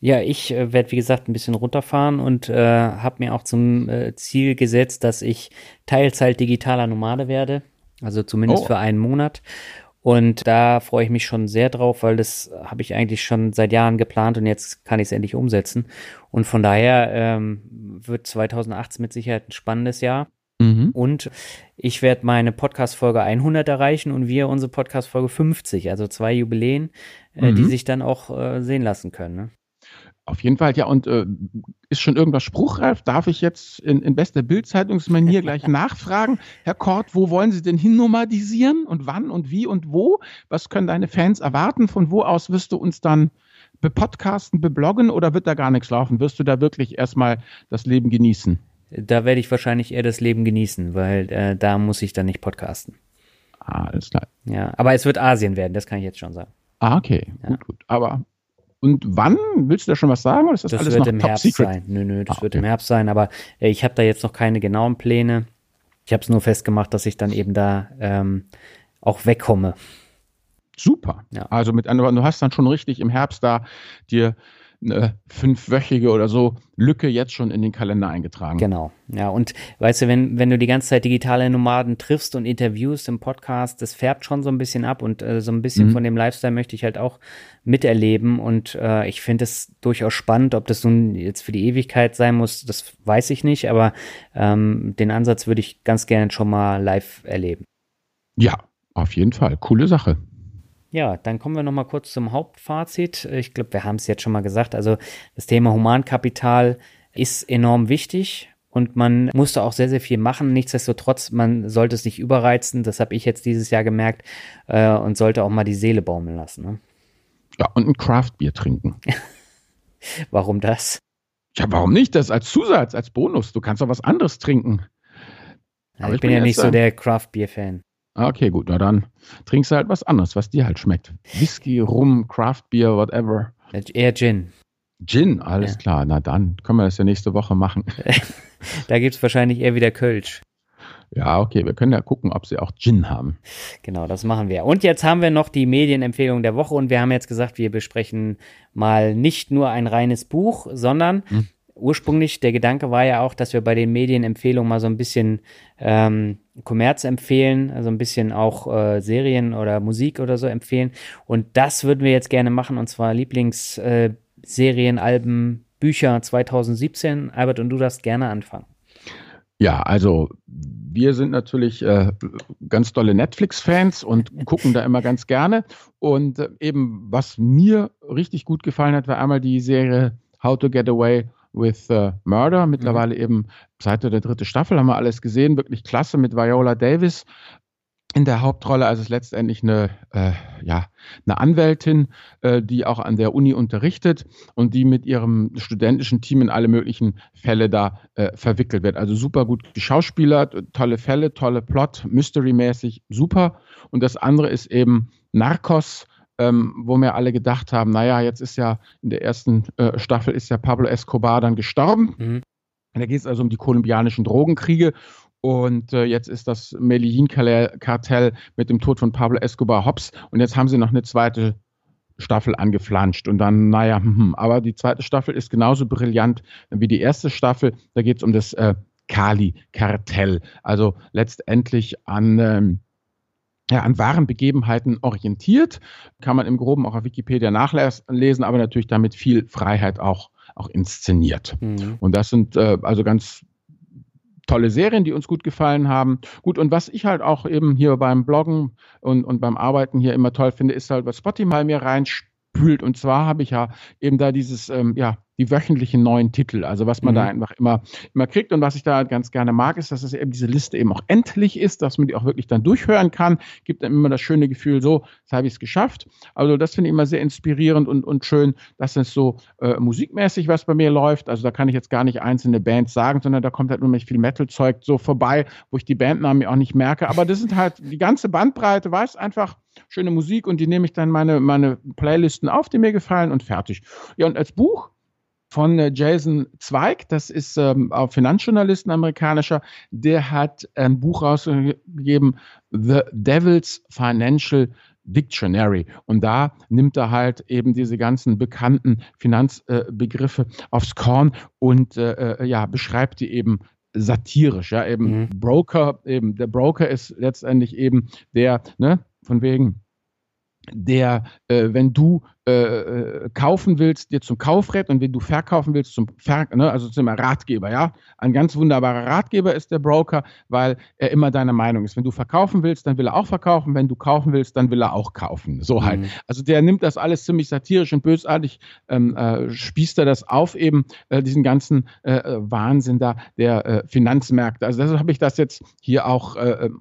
Ja, 0.00 0.20
ich 0.20 0.52
äh, 0.52 0.72
werde, 0.72 0.92
wie 0.92 0.96
gesagt, 0.96 1.28
ein 1.28 1.32
bisschen 1.32 1.54
runterfahren 1.54 2.20
und 2.20 2.48
äh, 2.48 2.56
habe 2.56 3.16
mir 3.18 3.34
auch 3.34 3.42
zum 3.42 3.88
äh, 3.88 4.14
Ziel 4.14 4.54
gesetzt, 4.54 5.02
dass 5.02 5.22
ich 5.22 5.50
Teilzeit 5.86 6.38
digitaler 6.38 6.86
Nomade 6.86 7.26
werde. 7.26 7.62
Also 8.00 8.22
zumindest 8.22 8.64
oh. 8.64 8.66
für 8.66 8.76
einen 8.76 8.98
Monat. 8.98 9.42
Und 10.08 10.46
da 10.46 10.80
freue 10.80 11.04
ich 11.04 11.10
mich 11.10 11.26
schon 11.26 11.48
sehr 11.48 11.68
drauf, 11.68 12.02
weil 12.02 12.16
das 12.16 12.50
habe 12.64 12.80
ich 12.80 12.94
eigentlich 12.94 13.22
schon 13.22 13.52
seit 13.52 13.74
Jahren 13.74 13.98
geplant 13.98 14.38
und 14.38 14.46
jetzt 14.46 14.86
kann 14.86 15.00
ich 15.00 15.08
es 15.08 15.12
endlich 15.12 15.34
umsetzen. 15.34 15.84
Und 16.30 16.44
von 16.44 16.62
daher 16.62 17.10
ähm, 17.12 17.60
wird 17.70 18.26
2018 18.26 19.02
mit 19.02 19.12
Sicherheit 19.12 19.50
ein 19.50 19.52
spannendes 19.52 20.00
Jahr. 20.00 20.28
Mhm. 20.62 20.92
Und 20.94 21.30
ich 21.76 22.00
werde 22.00 22.24
meine 22.24 22.52
Podcast-Folge 22.52 23.20
100 23.20 23.68
erreichen 23.68 24.10
und 24.10 24.28
wir 24.28 24.48
unsere 24.48 24.72
Podcast-Folge 24.72 25.28
50, 25.28 25.90
also 25.90 26.06
zwei 26.06 26.32
Jubiläen, 26.32 26.88
äh, 27.34 27.50
mhm. 27.50 27.56
die 27.56 27.64
sich 27.64 27.84
dann 27.84 28.00
auch 28.00 28.30
äh, 28.30 28.62
sehen 28.62 28.80
lassen 28.80 29.12
können. 29.12 29.36
Ne? 29.36 29.50
Auf 30.28 30.42
jeden 30.42 30.58
Fall, 30.58 30.76
ja, 30.76 30.84
und 30.84 31.06
äh, 31.06 31.24
ist 31.88 32.02
schon 32.02 32.16
irgendwas 32.16 32.42
spruchreif? 32.42 33.00
Darf 33.00 33.28
ich 33.28 33.40
jetzt 33.40 33.80
in, 33.80 34.02
in 34.02 34.14
bester 34.14 34.42
Bildzeitungsmanier 34.42 35.40
gleich 35.42 35.66
nachfragen? 35.66 36.38
Herr 36.64 36.74
Kort, 36.74 37.14
wo 37.14 37.30
wollen 37.30 37.50
Sie 37.50 37.62
denn 37.62 37.78
hinnomadisieren 37.78 38.84
und 38.86 39.06
wann 39.06 39.30
und 39.30 39.50
wie 39.50 39.66
und 39.66 39.90
wo? 39.90 40.20
Was 40.50 40.68
können 40.68 40.86
deine 40.86 41.08
Fans 41.08 41.40
erwarten? 41.40 41.88
Von 41.88 42.10
wo 42.10 42.20
aus 42.20 42.50
wirst 42.50 42.72
du 42.72 42.76
uns 42.76 43.00
dann 43.00 43.30
bepodcasten, 43.80 44.60
bebloggen 44.60 45.08
oder 45.08 45.32
wird 45.32 45.46
da 45.46 45.54
gar 45.54 45.70
nichts 45.70 45.88
laufen? 45.88 46.20
Wirst 46.20 46.38
du 46.38 46.44
da 46.44 46.60
wirklich 46.60 46.98
erstmal 46.98 47.38
das 47.70 47.86
Leben 47.86 48.10
genießen? 48.10 48.58
Da 48.90 49.24
werde 49.24 49.40
ich 49.40 49.50
wahrscheinlich 49.50 49.94
eher 49.94 50.02
das 50.02 50.20
Leben 50.20 50.44
genießen, 50.44 50.92
weil 50.92 51.32
äh, 51.32 51.56
da 51.56 51.78
muss 51.78 52.02
ich 52.02 52.12
dann 52.12 52.26
nicht 52.26 52.42
podcasten. 52.42 52.96
Ah, 53.60 53.84
alles 53.84 54.10
klar. 54.10 54.28
Ja, 54.44 54.74
aber 54.76 54.92
es 54.92 55.06
wird 55.06 55.16
Asien 55.16 55.56
werden, 55.56 55.72
das 55.72 55.86
kann 55.86 55.98
ich 55.98 56.04
jetzt 56.04 56.18
schon 56.18 56.34
sagen. 56.34 56.52
Ah, 56.80 56.98
okay, 56.98 57.32
ja. 57.42 57.48
gut, 57.48 57.64
gut. 57.64 57.84
Aber 57.86 58.24
und 58.80 59.04
wann? 59.06 59.36
Willst 59.56 59.86
du 59.86 59.92
da 59.92 59.96
schon 59.96 60.08
was 60.08 60.22
sagen? 60.22 60.46
Oder 60.46 60.54
ist 60.54 60.64
das, 60.64 60.72
das 60.72 60.80
alles 60.80 60.94
wird 60.94 61.06
noch 61.06 61.12
im 61.12 61.20
Herbst 61.20 61.42
secret? 61.42 61.66
sein. 61.66 61.84
Nö, 61.86 62.04
nö, 62.04 62.24
das 62.24 62.38
ah, 62.38 62.42
wird 62.42 62.54
im 62.54 62.64
Herbst 62.64 62.86
sein, 62.86 63.08
aber 63.08 63.28
äh, 63.60 63.68
ich 63.68 63.84
habe 63.84 63.94
da 63.94 64.02
jetzt 64.02 64.22
noch 64.22 64.32
keine 64.32 64.60
genauen 64.60 64.96
Pläne. 64.96 65.46
Ich 66.04 66.12
habe 66.12 66.22
es 66.22 66.28
nur 66.28 66.40
festgemacht, 66.40 66.94
dass 66.94 67.04
ich 67.06 67.16
dann 67.16 67.32
eben 67.32 67.54
da 67.54 67.88
ähm, 68.00 68.46
auch 69.00 69.26
wegkomme. 69.26 69.74
Super. 70.76 71.24
Ja. 71.30 71.42
Also 71.50 71.72
mit 71.72 71.86
anderen, 71.88 72.14
du 72.14 72.22
hast 72.22 72.40
dann 72.40 72.52
schon 72.52 72.66
richtig 72.66 73.00
im 73.00 73.10
Herbst 73.10 73.42
da 73.42 73.64
dir 74.10 74.36
eine 74.80 75.18
fünfwöchige 75.28 76.10
oder 76.10 76.28
so 76.28 76.54
Lücke 76.76 77.08
jetzt 77.08 77.32
schon 77.32 77.50
in 77.50 77.62
den 77.62 77.72
Kalender 77.72 78.08
eingetragen. 78.08 78.58
Genau. 78.58 78.92
Ja, 79.08 79.28
und 79.28 79.52
weißt 79.80 80.02
du, 80.02 80.08
wenn, 80.08 80.38
wenn 80.38 80.50
du 80.50 80.58
die 80.58 80.68
ganze 80.68 80.88
Zeit 80.88 81.04
digitale 81.04 81.50
Nomaden 81.50 81.98
triffst 81.98 82.36
und 82.36 82.44
interviewst 82.44 83.08
im 83.08 83.18
Podcast, 83.18 83.82
das 83.82 83.94
färbt 83.94 84.24
schon 84.24 84.42
so 84.42 84.50
ein 84.50 84.58
bisschen 84.58 84.84
ab 84.84 85.02
und 85.02 85.22
äh, 85.22 85.40
so 85.40 85.50
ein 85.50 85.62
bisschen 85.62 85.88
mhm. 85.88 85.92
von 85.92 86.04
dem 86.04 86.16
Lifestyle 86.16 86.52
möchte 86.52 86.76
ich 86.76 86.84
halt 86.84 86.96
auch 86.96 87.18
miterleben 87.64 88.38
und 88.38 88.76
äh, 88.76 89.08
ich 89.08 89.20
finde 89.20 89.44
es 89.44 89.74
durchaus 89.80 90.14
spannend, 90.14 90.54
ob 90.54 90.66
das 90.66 90.84
nun 90.84 91.14
jetzt 91.16 91.42
für 91.42 91.52
die 91.52 91.66
Ewigkeit 91.66 92.14
sein 92.14 92.36
muss, 92.36 92.64
das 92.64 92.96
weiß 93.04 93.30
ich 93.30 93.42
nicht, 93.42 93.68
aber 93.68 93.92
ähm, 94.34 94.94
den 94.98 95.10
Ansatz 95.10 95.46
würde 95.48 95.60
ich 95.60 95.82
ganz 95.82 96.06
gerne 96.06 96.30
schon 96.30 96.48
mal 96.48 96.82
live 96.82 97.22
erleben. 97.24 97.64
Ja, 98.36 98.56
auf 98.94 99.16
jeden 99.16 99.32
Fall. 99.32 99.56
Coole 99.56 99.88
Sache. 99.88 100.18
Ja, 100.90 101.16
dann 101.18 101.38
kommen 101.38 101.54
wir 101.54 101.62
noch 101.62 101.72
mal 101.72 101.84
kurz 101.84 102.12
zum 102.12 102.32
Hauptfazit. 102.32 103.26
Ich 103.26 103.52
glaube, 103.52 103.72
wir 103.72 103.84
haben 103.84 103.96
es 103.96 104.06
jetzt 104.06 104.22
schon 104.22 104.32
mal 104.32 104.40
gesagt. 104.40 104.74
Also 104.74 104.96
das 105.34 105.46
Thema 105.46 105.72
Humankapital 105.72 106.78
ist 107.12 107.42
enorm 107.48 107.88
wichtig 107.88 108.50
und 108.70 108.96
man 108.96 109.30
musste 109.34 109.62
auch 109.62 109.72
sehr, 109.72 109.88
sehr 109.88 110.00
viel 110.00 110.18
machen. 110.18 110.52
Nichtsdestotrotz, 110.52 111.30
man 111.30 111.68
sollte 111.68 111.94
es 111.94 112.04
nicht 112.04 112.18
überreizen. 112.18 112.82
Das 112.82 113.00
habe 113.00 113.14
ich 113.14 113.24
jetzt 113.24 113.44
dieses 113.44 113.70
Jahr 113.70 113.84
gemerkt 113.84 114.22
äh, 114.66 114.90
und 114.90 115.16
sollte 115.16 115.44
auch 115.44 115.50
mal 115.50 115.64
die 115.64 115.74
Seele 115.74 116.00
baumeln 116.00 116.36
lassen. 116.36 116.64
Ne? 116.64 116.78
Ja, 117.58 117.66
und 117.74 117.86
ein 117.86 117.94
Craftbier 117.94 118.54
trinken. 118.54 118.96
warum 120.30 120.60
das? 120.60 121.00
Ja, 121.56 121.66
warum 121.68 121.92
nicht? 121.92 122.14
Das 122.14 122.30
als 122.30 122.50
Zusatz, 122.50 122.94
als 122.94 123.10
Bonus. 123.10 123.52
Du 123.52 123.60
kannst 123.60 123.82
auch 123.82 123.88
was 123.88 124.00
anderes 124.00 124.38
trinken. 124.38 124.86
Ja, 125.98 126.08
ich, 126.08 126.14
ich, 126.14 126.20
bin 126.20 126.30
ja 126.30 126.40
nicht 126.40 126.56
so 126.56 126.70
der 126.70 126.92
Craftbier-Fan. 126.92 127.82
Ah, 128.18 128.26
okay, 128.26 128.50
gut, 128.50 128.68
na 128.68 128.78
dann 128.78 129.06
trinkst 129.44 129.70
du 129.70 129.76
halt 129.76 129.88
was 129.88 130.02
anderes, 130.02 130.34
was 130.34 130.50
dir 130.50 130.66
halt 130.66 130.80
schmeckt. 130.80 131.14
Whisky, 131.38 131.78
Rum, 131.78 132.26
Craft 132.26 132.62
Beer, 132.68 132.96
whatever. 132.96 133.52
Eher 133.72 134.12
Gin. 134.12 134.52
Gin, 135.06 135.40
alles 135.40 135.74
ja. 135.74 135.78
klar. 135.78 136.04
Na 136.04 136.18
dann 136.18 136.56
können 136.64 136.78
wir 136.78 136.84
das 136.84 136.98
ja 136.98 137.04
nächste 137.04 137.32
Woche 137.32 137.54
machen. 137.54 137.84
da 138.88 138.98
gibt 138.98 139.14
es 139.14 139.22
wahrscheinlich 139.22 139.60
eher 139.60 139.76
wieder 139.76 139.92
Kölsch. 139.92 140.42
Ja, 141.14 141.38
okay, 141.38 141.64
wir 141.64 141.74
können 141.74 141.92
ja 141.92 142.00
gucken, 142.00 142.32
ob 142.32 142.44
sie 142.44 142.58
auch 142.58 142.72
Gin 142.76 143.08
haben. 143.08 143.38
Genau, 143.84 144.08
das 144.08 144.24
machen 144.24 144.48
wir. 144.48 144.64
Und 144.64 144.82
jetzt 144.82 145.04
haben 145.04 145.22
wir 145.22 145.30
noch 145.30 145.48
die 145.48 145.66
Medienempfehlung 145.66 146.42
der 146.42 146.56
Woche 146.56 146.74
und 146.74 146.90
wir 146.90 147.00
haben 147.00 147.12
jetzt 147.12 147.28
gesagt, 147.28 147.56
wir 147.56 147.70
besprechen 147.70 148.36
mal 148.74 149.14
nicht 149.14 149.52
nur 149.52 149.68
ein 149.68 149.86
reines 149.86 150.24
Buch, 150.24 150.66
sondern 150.72 151.22
hm 151.28 151.46
ursprünglich, 151.78 152.40
der 152.40 152.52
Gedanke 152.52 152.90
war 152.90 153.04
ja 153.04 153.20
auch, 153.20 153.34
dass 153.34 153.52
wir 153.52 153.60
bei 153.60 153.74
den 153.74 153.92
Medienempfehlungen 153.92 154.68
mal 154.68 154.80
so 154.80 154.86
ein 154.86 154.96
bisschen 154.96 155.40
ähm, 155.78 156.38
Kommerz 156.64 157.04
empfehlen, 157.04 157.70
also 157.70 157.88
ein 157.88 157.98
bisschen 157.98 158.32
auch 158.32 158.66
äh, 158.72 159.00
Serien 159.00 159.54
oder 159.54 159.80
Musik 159.80 160.20
oder 160.20 160.38
so 160.38 160.46
empfehlen. 160.46 160.92
Und 161.26 161.46
das 161.54 161.84
würden 161.84 162.00
wir 162.00 162.12
jetzt 162.12 162.30
gerne 162.30 162.50
machen, 162.50 162.78
und 162.78 162.88
zwar 162.88 163.14
Lieblingsserien, 163.14 164.98
äh, 164.98 165.00
Alben, 165.00 165.64
Bücher 165.80 166.20
2017. 166.20 167.30
Albert, 167.30 167.60
und 167.60 167.70
du 167.70 167.76
darfst 167.76 168.02
gerne 168.02 168.28
anfangen. 168.28 168.66
Ja, 169.60 169.82
also 169.82 170.28
wir 170.46 171.14
sind 171.14 171.30
natürlich 171.30 171.82
äh, 171.82 172.12
ganz 172.68 172.92
tolle 172.92 173.14
Netflix-Fans 173.14 174.04
und 174.04 174.30
gucken 174.46 174.72
da 174.72 174.84
immer 174.84 175.02
ganz 175.02 175.26
gerne. 175.26 175.64
Und 175.98 176.38
äh, 176.38 176.48
eben, 176.60 177.08
was 177.10 177.38
mir 177.38 177.90
richtig 178.02 178.44
gut 178.44 178.62
gefallen 178.62 178.94
hat, 178.94 179.08
war 179.08 179.18
einmal 179.18 179.40
die 179.40 179.60
Serie 179.60 180.16
How 180.42 180.58
to 180.58 180.70
Get 180.70 180.88
Away 180.88 181.28
with 181.52 181.90
uh, 181.90 182.12
Murder. 182.24 182.66
Mittlerweile 182.66 183.14
mhm. 183.14 183.20
eben 183.20 183.46
seit 183.80 184.02
der 184.02 184.20
dritte 184.20 184.44
Staffel 184.44 184.78
haben 184.78 184.86
wir 184.86 184.96
alles 184.96 185.22
gesehen. 185.22 185.56
Wirklich 185.56 185.84
klasse 185.84 186.18
mit 186.18 186.34
Viola 186.34 186.74
Davis 186.74 187.24
in 188.14 188.24
der 188.24 188.40
Hauptrolle. 188.40 188.86
Also 188.86 189.00
es 189.00 189.06
ist 189.06 189.10
letztendlich 189.10 189.62
eine, 189.62 189.90
äh, 190.12 190.32
ja, 190.62 190.86
eine 191.26 191.38
Anwältin, 191.38 192.08
äh, 192.40 192.62
die 192.62 192.86
auch 192.86 192.98
an 192.98 193.16
der 193.16 193.34
Uni 193.34 193.52
unterrichtet 193.52 194.24
und 194.54 194.74
die 194.74 194.84
mit 194.84 195.04
ihrem 195.04 195.52
studentischen 195.56 196.20
Team 196.20 196.40
in 196.40 196.48
alle 196.48 196.68
möglichen 196.68 197.20
Fälle 197.34 197.68
da 197.68 198.00
äh, 198.14 198.34
verwickelt 198.34 198.82
wird. 198.82 198.96
Also 198.96 199.14
super 199.14 199.44
gut 199.44 199.74
geschauspielert, 199.74 200.72
tolle 200.72 200.96
Fälle, 200.96 201.34
tolle 201.34 201.60
Plot, 201.60 202.06
Mystery-mäßig, 202.08 203.02
super. 203.08 203.60
Und 203.90 204.02
das 204.02 204.16
andere 204.16 204.48
ist 204.48 204.66
eben 204.66 205.10
Narcos 205.32 206.06
ähm, 206.38 206.74
wo 206.84 206.96
wir 206.96 207.14
alle 207.14 207.32
gedacht 207.32 207.72
haben, 207.72 207.90
naja, 207.90 208.20
jetzt 208.20 208.40
ist 208.40 208.56
ja 208.56 208.78
in 209.02 209.10
der 209.10 209.22
ersten 209.22 209.64
äh, 209.76 209.98
Staffel 209.98 210.34
ist 210.34 210.48
ja 210.48 210.56
Pablo 210.56 210.88
Escobar 210.88 211.40
dann 211.40 211.56
gestorben. 211.56 212.14
Mhm. 212.16 212.42
Da 212.94 213.06
geht 213.06 213.18
es 213.18 213.26
also 213.26 213.42
um 213.42 213.50
die 213.50 213.56
kolumbianischen 213.56 214.24
Drogenkriege. 214.24 214.92
Und 215.40 215.92
äh, 215.92 216.04
jetzt 216.04 216.28
ist 216.28 216.48
das 216.48 216.74
Medellin-Kartell 216.78 218.32
mit 218.56 218.70
dem 218.70 218.80
Tod 218.80 218.98
von 218.98 219.12
Pablo 219.12 219.38
Escobar 219.38 219.84
Hobbs. 219.84 220.10
Und 220.30 220.40
jetzt 220.40 220.56
haben 220.56 220.68
sie 220.68 220.78
noch 220.78 220.88
eine 220.88 221.02
zweite 221.02 221.54
Staffel 222.18 222.56
angeflanscht. 222.56 223.28
Und 223.28 223.38
dann, 223.38 223.68
naja, 223.68 223.98
hm, 223.98 224.16
hm, 224.16 224.34
aber 224.34 224.60
die 224.60 224.74
zweite 224.74 225.02
Staffel 225.02 225.36
ist 225.36 225.50
genauso 225.50 225.86
brillant 225.86 226.42
wie 226.70 226.88
die 226.88 227.00
erste 227.00 227.30
Staffel. 227.30 227.74
Da 227.94 228.02
geht 228.02 228.16
es 228.18 228.22
um 228.24 228.32
das 228.32 228.52
äh, 228.54 228.74
Kali-Kartell. 229.06 230.40
Also 230.62 230.94
letztendlich 231.12 232.06
an 232.06 232.38
ähm, 232.40 232.80
ja, 233.70 233.82
an 233.82 233.98
wahren 233.98 234.26
Begebenheiten 234.26 234.98
orientiert. 235.02 235.80
Kann 236.20 236.36
man 236.36 236.46
im 236.46 236.56
Groben 236.56 236.86
auch 236.86 236.94
auf 236.94 237.04
Wikipedia 237.04 237.50
nachlesen, 237.50 238.44
aber 238.44 238.58
natürlich 238.58 238.86
damit 238.86 239.14
viel 239.14 239.46
Freiheit 239.46 240.00
auch, 240.00 240.30
auch 240.54 240.68
inszeniert. 240.68 241.56
Mhm. 241.60 241.96
Und 242.00 242.16
das 242.16 242.30
sind 242.30 242.56
äh, 242.56 242.78
also 242.82 243.04
ganz 243.04 243.44
tolle 244.46 244.70
Serien, 244.70 245.04
die 245.04 245.12
uns 245.12 245.28
gut 245.28 245.44
gefallen 245.44 245.88
haben. 245.88 246.20
Gut, 246.42 246.58
und 246.58 246.70
was 246.70 246.88
ich 246.88 247.04
halt 247.04 247.22
auch 247.22 247.46
eben 247.46 247.76
hier 247.76 247.96
beim 247.96 248.24
Bloggen 248.24 248.76
und, 249.00 249.24
und 249.24 249.40
beim 249.40 249.56
Arbeiten 249.56 250.00
hier 250.00 250.14
immer 250.14 250.32
toll 250.32 250.50
finde, 250.50 250.74
ist 250.74 250.90
halt, 250.90 251.04
was 251.04 251.18
Spotify 251.18 251.64
mir 251.64 251.82
reinspült. 251.82 252.82
Und 252.82 252.96
zwar 252.96 253.26
habe 253.26 253.42
ich 253.42 253.50
ja 253.50 253.68
eben 254.00 254.18
da 254.18 254.32
dieses, 254.32 254.70
ähm, 254.70 254.94
ja, 254.96 255.18
die 255.38 255.50
wöchentlichen 255.50 256.02
neuen 256.02 256.32
Titel, 256.32 256.64
also 256.64 256.86
was 256.86 257.02
man 257.02 257.14
mhm. 257.14 257.16
da 257.16 257.24
einfach 257.24 257.52
immer, 257.52 257.82
immer 258.14 258.26
kriegt. 258.26 258.52
Und 258.52 258.60
was 258.60 258.74
ich 258.74 258.82
da 258.82 259.04
ganz 259.04 259.30
gerne 259.30 259.52
mag, 259.52 259.76
ist, 259.76 259.92
dass 259.92 260.02
es 260.02 260.12
eben 260.12 260.30
diese 260.30 260.46
Liste 260.46 260.76
eben 260.76 260.92
auch 260.92 261.00
endlich 261.06 261.58
ist, 261.58 261.82
dass 261.82 261.96
man 261.96 262.08
die 262.08 262.14
auch 262.14 262.24
wirklich 262.24 262.46
dann 262.46 262.62
durchhören 262.62 263.10
kann. 263.10 263.38
Gibt 263.64 263.82
dann 263.82 263.92
immer 263.92 264.08
das 264.08 264.20
schöne 264.20 264.48
Gefühl, 264.48 264.82
so, 264.82 265.04
jetzt 265.20 265.32
habe 265.32 265.46
ich 265.46 265.54
es 265.54 265.60
geschafft. 265.60 266.08
Also 266.34 266.56
das 266.56 266.74
finde 266.74 266.88
ich 266.88 266.92
immer 266.92 267.06
sehr 267.06 267.20
inspirierend 267.20 267.86
und, 267.88 268.04
und 268.04 268.24
schön, 268.24 268.54
dass 268.78 268.96
es 268.96 269.12
so 269.12 269.38
äh, 269.60 269.78
musikmäßig 269.78 270.48
was 270.48 270.64
bei 270.64 270.74
mir 270.74 270.90
läuft. 270.90 271.28
Also 271.28 271.42
da 271.44 271.50
kann 271.50 271.68
ich 271.68 271.74
jetzt 271.74 271.90
gar 271.90 272.04
nicht 272.04 272.20
einzelne 272.20 272.60
Bands 272.60 272.92
sagen, 272.92 273.20
sondern 273.22 273.42
da 273.42 273.50
kommt 273.50 273.70
halt 273.70 273.80
nur 273.80 273.98
viel 274.00 274.18
Metal-Zeug 274.18 274.78
so 274.80 274.98
vorbei, 274.98 275.46
wo 275.70 275.76
ich 275.76 275.84
die 275.84 275.94
Bandnamen 275.94 276.46
auch 276.46 276.56
nicht 276.56 276.74
merke. 276.74 277.08
Aber 277.08 277.24
das 277.24 277.40
sind 277.40 277.54
halt 277.54 277.74
die 277.78 277.98
ganze 277.98 278.28
Bandbreite, 278.28 278.90
weiß 278.90 279.16
einfach, 279.16 279.56
schöne 279.88 280.10
Musik 280.10 280.46
und 280.46 280.58
die 280.60 280.66
nehme 280.66 280.86
ich 280.86 280.92
dann 280.92 281.10
meine, 281.10 281.40
meine 281.40 281.78
Playlisten 281.96 282.48
auf, 282.48 282.68
die 282.68 282.78
mir 282.78 282.92
gefallen 282.92 283.30
und 283.32 283.42
fertig. 283.42 283.82
Ja, 284.16 284.26
und 284.26 284.36
als 284.36 284.52
Buch 284.52 284.90
von 285.48 285.78
äh, 285.78 285.90
Jason 285.94 286.46
Zweig, 286.58 287.08
das 287.08 287.30
ist 287.30 287.56
ähm, 287.56 287.92
auch 287.92 288.12
Finanzjournalist, 288.12 288.86
ein 288.86 288.90
amerikanischer, 288.90 289.62
der 289.90 290.30
hat 290.30 290.68
ein 290.74 291.00
Buch 291.00 291.22
rausgegeben, 291.22 292.38
The 292.70 293.00
Devil's 293.12 293.82
Financial 293.90 294.68
Dictionary. 295.04 295.86
Und 296.04 296.22
da 296.22 296.52
nimmt 296.68 296.96
er 296.96 297.10
halt 297.10 297.44
eben 297.48 297.72
diese 297.72 297.96
ganzen 297.96 298.38
bekannten 298.38 299.02
Finanzbegriffe 299.18 300.42
äh, 300.42 300.62
aufs 300.70 300.94
Korn 300.94 301.32
und 301.58 301.96
äh, 301.96 302.34
äh, 302.34 302.44
ja, 302.44 302.66
beschreibt 302.66 303.20
die 303.20 303.32
eben 303.32 303.60
satirisch, 303.94 304.72
ja, 304.72 304.86
eben 304.86 305.22
mhm. 305.22 305.28
Broker, 305.40 306.00
eben 306.04 306.36
der 306.36 306.46
Broker 306.46 306.88
ist 306.88 307.14
letztendlich 307.18 307.76
eben 307.76 308.08
der, 308.34 308.62
ne, 308.76 309.00
von 309.22 309.40
wegen, 309.40 309.80
der, 310.72 311.24
äh, 311.48 311.68
wenn 311.72 311.94
du 311.94 312.22
äh, 312.48 312.80
äh, 312.80 313.28
kaufen 313.34 313.78
willst, 313.78 314.10
dir 314.10 314.22
zum 314.22 314.38
Kaufrät 314.38 314.88
und 314.88 315.02
wenn 315.02 315.12
du 315.12 315.20
verkaufen 315.20 315.74
willst, 315.74 315.92
zum 315.92 316.06
Ver 316.16 316.46
ne, 316.54 316.70
also 316.70 316.88
zum 316.88 317.06
Ratgeber, 317.06 317.70
ja. 317.70 317.92
Ein 318.16 318.32
ganz 318.32 318.56
wunderbarer 318.56 319.06
Ratgeber 319.06 319.54
ist 319.54 319.70
der 319.70 319.78
Broker, 319.78 320.24
weil 320.48 320.78
er 320.96 321.10
immer 321.10 321.30
deiner 321.30 321.52
Meinung 321.52 321.84
ist. 321.84 321.96
Wenn 321.96 322.04
du 322.04 322.10
verkaufen 322.10 322.62
willst, 322.62 322.86
dann 322.86 322.96
will 322.96 323.08
er 323.08 323.14
auch 323.14 323.26
verkaufen. 323.26 323.74
Wenn 323.74 323.86
du 323.86 323.96
kaufen 323.96 324.32
willst, 324.32 324.56
dann 324.56 324.70
will 324.70 324.80
er 324.80 324.94
auch 324.94 325.12
kaufen. 325.12 325.62
So 325.62 325.84
halt. 325.84 326.00
Mhm. 326.00 326.06
Also 326.26 326.42
der 326.42 326.62
nimmt 326.62 326.82
das 326.82 326.96
alles 326.96 327.24
ziemlich 327.24 327.48
satirisch 327.48 327.92
und 327.92 328.02
bösartig, 328.02 328.60
ähm, 328.88 329.14
äh, 329.14 329.50
spießt 329.50 329.98
er 329.98 330.06
das 330.06 330.26
auf, 330.26 330.54
eben 330.54 330.86
äh, 331.10 331.22
diesen 331.22 331.42
ganzen 331.42 331.86
äh, 332.02 332.22
Wahnsinn 332.38 332.98
da 332.98 333.16
der 333.36 333.84
Finanzmärkte. 333.86 334.64
Also 334.64 334.80
deshalb 334.80 335.00
habe 335.00 335.12
ich 335.12 335.18
das 335.18 335.36
jetzt 335.36 335.62
hier 335.82 336.06
auch 336.06 336.36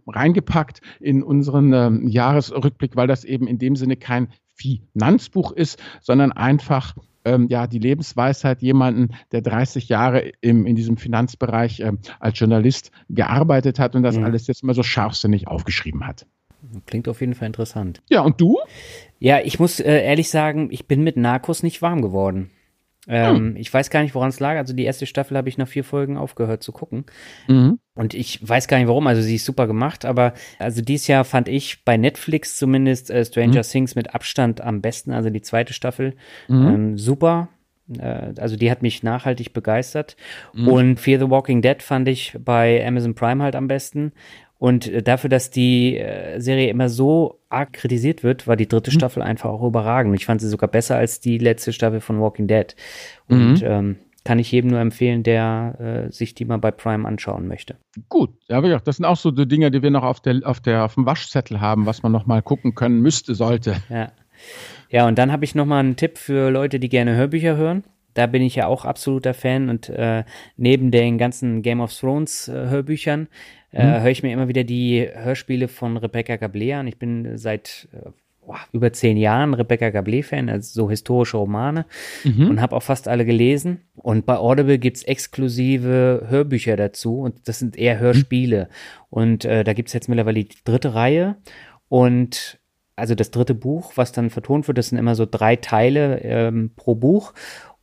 reingepackt 0.07 0.81
in 0.99 1.23
unseren 1.23 1.73
äh, 1.73 2.09
Jahresrückblick, 2.09 2.95
weil 2.95 3.07
das 3.07 3.25
eben 3.25 3.47
in 3.47 3.57
dem 3.57 3.75
Sinne 3.75 3.97
kein 3.97 4.29
Finanzbuch 4.57 5.51
ist, 5.51 5.79
sondern 6.01 6.31
einfach 6.31 6.95
ähm, 7.25 7.47
ja 7.49 7.67
die 7.67 7.79
Lebensweisheit 7.79 8.61
jemanden, 8.61 9.15
der 9.31 9.41
30 9.41 9.89
Jahre 9.89 10.31
im, 10.41 10.65
in 10.65 10.75
diesem 10.75 10.97
Finanzbereich 10.97 11.81
ähm, 11.81 11.99
als 12.19 12.39
Journalist 12.39 12.91
gearbeitet 13.09 13.79
hat 13.79 13.95
und 13.95 14.03
das 14.03 14.17
mhm. 14.17 14.25
alles 14.25 14.47
jetzt 14.47 14.63
mal 14.63 14.73
so 14.73 14.83
scharfsinnig 14.83 15.47
aufgeschrieben 15.47 16.05
hat. 16.07 16.25
Klingt 16.85 17.07
auf 17.07 17.21
jeden 17.21 17.35
Fall 17.35 17.47
interessant. 17.47 18.01
Ja, 18.09 18.21
und 18.21 18.41
du? 18.41 18.57
Ja, 19.19 19.39
ich 19.39 19.59
muss 19.59 19.79
äh, 19.79 20.03
ehrlich 20.03 20.29
sagen, 20.29 20.69
ich 20.71 20.87
bin 20.87 21.03
mit 21.03 21.15
Narcos 21.15 21.63
nicht 21.63 21.81
warm 21.81 22.01
geworden. 22.01 22.49
Ähm, 23.07 23.35
hm. 23.35 23.55
Ich 23.55 23.73
weiß 23.73 23.89
gar 23.89 24.01
nicht, 24.01 24.15
woran 24.15 24.29
es 24.29 24.39
lag. 24.39 24.57
Also 24.57 24.73
die 24.73 24.83
erste 24.83 25.05
Staffel 25.05 25.37
habe 25.37 25.49
ich 25.49 25.57
nach 25.57 25.67
vier 25.67 25.83
Folgen 25.83 26.17
aufgehört 26.17 26.61
zu 26.61 26.71
gucken. 26.71 27.05
Mhm. 27.47 27.79
Und 27.95 28.13
ich 28.13 28.47
weiß 28.47 28.67
gar 28.67 28.77
nicht 28.77 28.87
warum. 28.87 29.07
Also 29.07 29.21
sie 29.21 29.35
ist 29.35 29.45
super 29.45 29.65
gemacht, 29.65 30.05
aber 30.05 30.33
also 30.59 30.81
dieses 30.81 31.07
Jahr 31.07 31.23
fand 31.23 31.47
ich 31.47 31.83
bei 31.85 31.97
Netflix 31.97 32.57
zumindest 32.57 33.09
äh, 33.09 33.23
Stranger 33.23 33.59
mhm. 33.59 33.67
Things 33.67 33.95
mit 33.95 34.13
Abstand 34.13 34.61
am 34.61 34.81
besten. 34.81 35.13
Also 35.13 35.29
die 35.29 35.41
zweite 35.41 35.73
Staffel 35.73 36.15
mhm. 36.47 36.67
ähm, 36.67 36.97
super. 36.97 37.49
Äh, 37.97 38.33
also 38.37 38.55
die 38.55 38.69
hat 38.69 38.81
mich 38.81 39.03
nachhaltig 39.03 39.53
begeistert. 39.53 40.17
Mhm. 40.53 40.67
Und 40.67 40.99
Fear 40.99 41.19
the 41.19 41.29
Walking 41.29 41.61
Dead 41.61 41.81
fand 41.81 42.07
ich 42.07 42.37
bei 42.39 42.85
Amazon 42.85 43.15
Prime 43.15 43.41
halt 43.41 43.55
am 43.55 43.67
besten. 43.67 44.11
Und 44.59 44.87
äh, 44.87 45.03
dafür, 45.03 45.29
dass 45.29 45.49
die 45.49 45.97
äh, 45.97 46.39
Serie 46.39 46.69
immer 46.69 46.89
so 46.89 47.39
arg 47.49 47.73
kritisiert 47.73 48.23
wird, 48.23 48.47
war 48.47 48.55
die 48.55 48.67
dritte 48.67 48.91
mhm. 48.91 48.95
Staffel 48.95 49.23
einfach 49.23 49.49
auch 49.49 49.63
überragend. 49.63 50.15
Ich 50.15 50.25
fand 50.25 50.41
sie 50.41 50.49
sogar 50.49 50.69
besser 50.69 50.97
als 50.97 51.19
die 51.19 51.37
letzte 51.37 51.73
Staffel 51.73 52.01
von 52.01 52.19
Walking 52.19 52.47
Dead. 52.47 52.75
Und 53.27 53.61
mhm. 53.61 53.67
ähm, 53.67 53.95
kann 54.27 54.39
ich 54.39 54.51
jedem 54.51 54.71
nur 54.71 54.81
empfehlen, 54.81 55.23
der 55.23 56.07
äh, 56.09 56.11
sich 56.11 56.35
die 56.35 56.43
mal 56.43 56.57
bei 56.57 56.71
Prime 56.71 57.07
anschauen 57.07 57.47
möchte. 57.47 57.77
Gut, 58.09 58.31
ja, 58.49 58.61
das 58.79 58.97
sind 58.97 59.05
auch 59.05 59.15
so 59.15 59.31
die 59.31 59.47
Dinge, 59.47 59.71
die 59.71 59.81
wir 59.81 59.89
noch 59.89 60.03
auf, 60.03 60.19
der, 60.19 60.41
auf, 60.43 60.59
der, 60.59 60.83
auf 60.83 60.95
dem 60.95 61.05
Waschzettel 61.05 61.61
haben, 61.61 61.85
was 61.85 62.03
man 62.03 62.11
noch 62.11 62.25
mal 62.25 62.41
gucken 62.41 62.75
können 62.75 62.99
müsste, 62.99 63.35
sollte. 63.35 63.77
Ja, 63.89 64.11
ja 64.89 65.07
und 65.07 65.17
dann 65.17 65.31
habe 65.31 65.45
ich 65.45 65.55
noch 65.55 65.65
mal 65.65 65.79
einen 65.79 65.95
Tipp 65.95 66.17
für 66.17 66.49
Leute, 66.49 66.77
die 66.79 66.89
gerne 66.89 67.15
Hörbücher 67.15 67.55
hören. 67.55 67.85
Da 68.17 68.25
bin 68.25 68.41
ich 68.41 68.55
ja 68.55 68.67
auch 68.67 68.85
absoluter 68.85 69.33
Fan 69.33 69.69
und 69.69 69.89
äh, 69.89 70.23
neben 70.55 70.91
den 70.91 71.17
ganzen 71.17 71.61
Game 71.61 71.81
of 71.81 71.93
Thrones 71.93 72.47
äh, 72.47 72.69
Hörbüchern 72.69 73.27
äh, 73.71 73.85
mhm. 73.85 74.01
höre 74.01 74.11
ich 74.11 74.23
mir 74.23 74.33
immer 74.33 74.47
wieder 74.47 74.63
die 74.63 75.07
Hörspiele 75.13 75.67
von 75.67 75.97
Rebecca 75.97 76.33
Gablé 76.33 76.75
an. 76.75 76.87
Ich 76.87 76.97
bin 76.97 77.37
seit 77.37 77.87
äh, 77.93 78.09
boah, 78.45 78.59
über 78.71 78.91
zehn 78.93 79.17
Jahren 79.17 79.53
Rebecca 79.53 79.87
Gablé-Fan, 79.87 80.49
also 80.49 80.83
so 80.83 80.89
historische 80.89 81.37
Romane 81.37 81.85
mhm. 82.23 82.49
und 82.49 82.61
habe 82.61 82.75
auch 82.75 82.83
fast 82.83 83.07
alle 83.07 83.25
gelesen. 83.25 83.81
Und 83.95 84.25
bei 84.25 84.37
Audible 84.37 84.79
gibt's 84.79 85.03
exklusive 85.03 86.25
Hörbücher 86.27 86.75
dazu 86.75 87.19
und 87.19 87.47
das 87.47 87.59
sind 87.59 87.77
eher 87.77 87.99
Hörspiele. 87.99 88.63
Mhm. 88.63 89.07
Und 89.09 89.45
äh, 89.45 89.63
da 89.63 89.73
gibt's 89.73 89.93
jetzt 89.93 90.09
mittlerweile 90.09 90.43
die 90.43 90.55
dritte 90.63 90.95
Reihe 90.95 91.35
und 91.89 92.59
also 92.95 93.13
das 93.13 93.29
dritte 93.29 93.53
Buch, 93.53 93.91
was 93.95 94.11
dann 94.11 94.31
vertont 94.31 94.67
wird, 94.67 94.79
das 94.79 94.89
sind 94.89 94.97
immer 94.97 95.13
so 95.13 95.27
drei 95.29 95.55
Teile 95.55 96.19
ähm, 96.23 96.71
pro 96.75 96.95
Buch. 96.95 97.33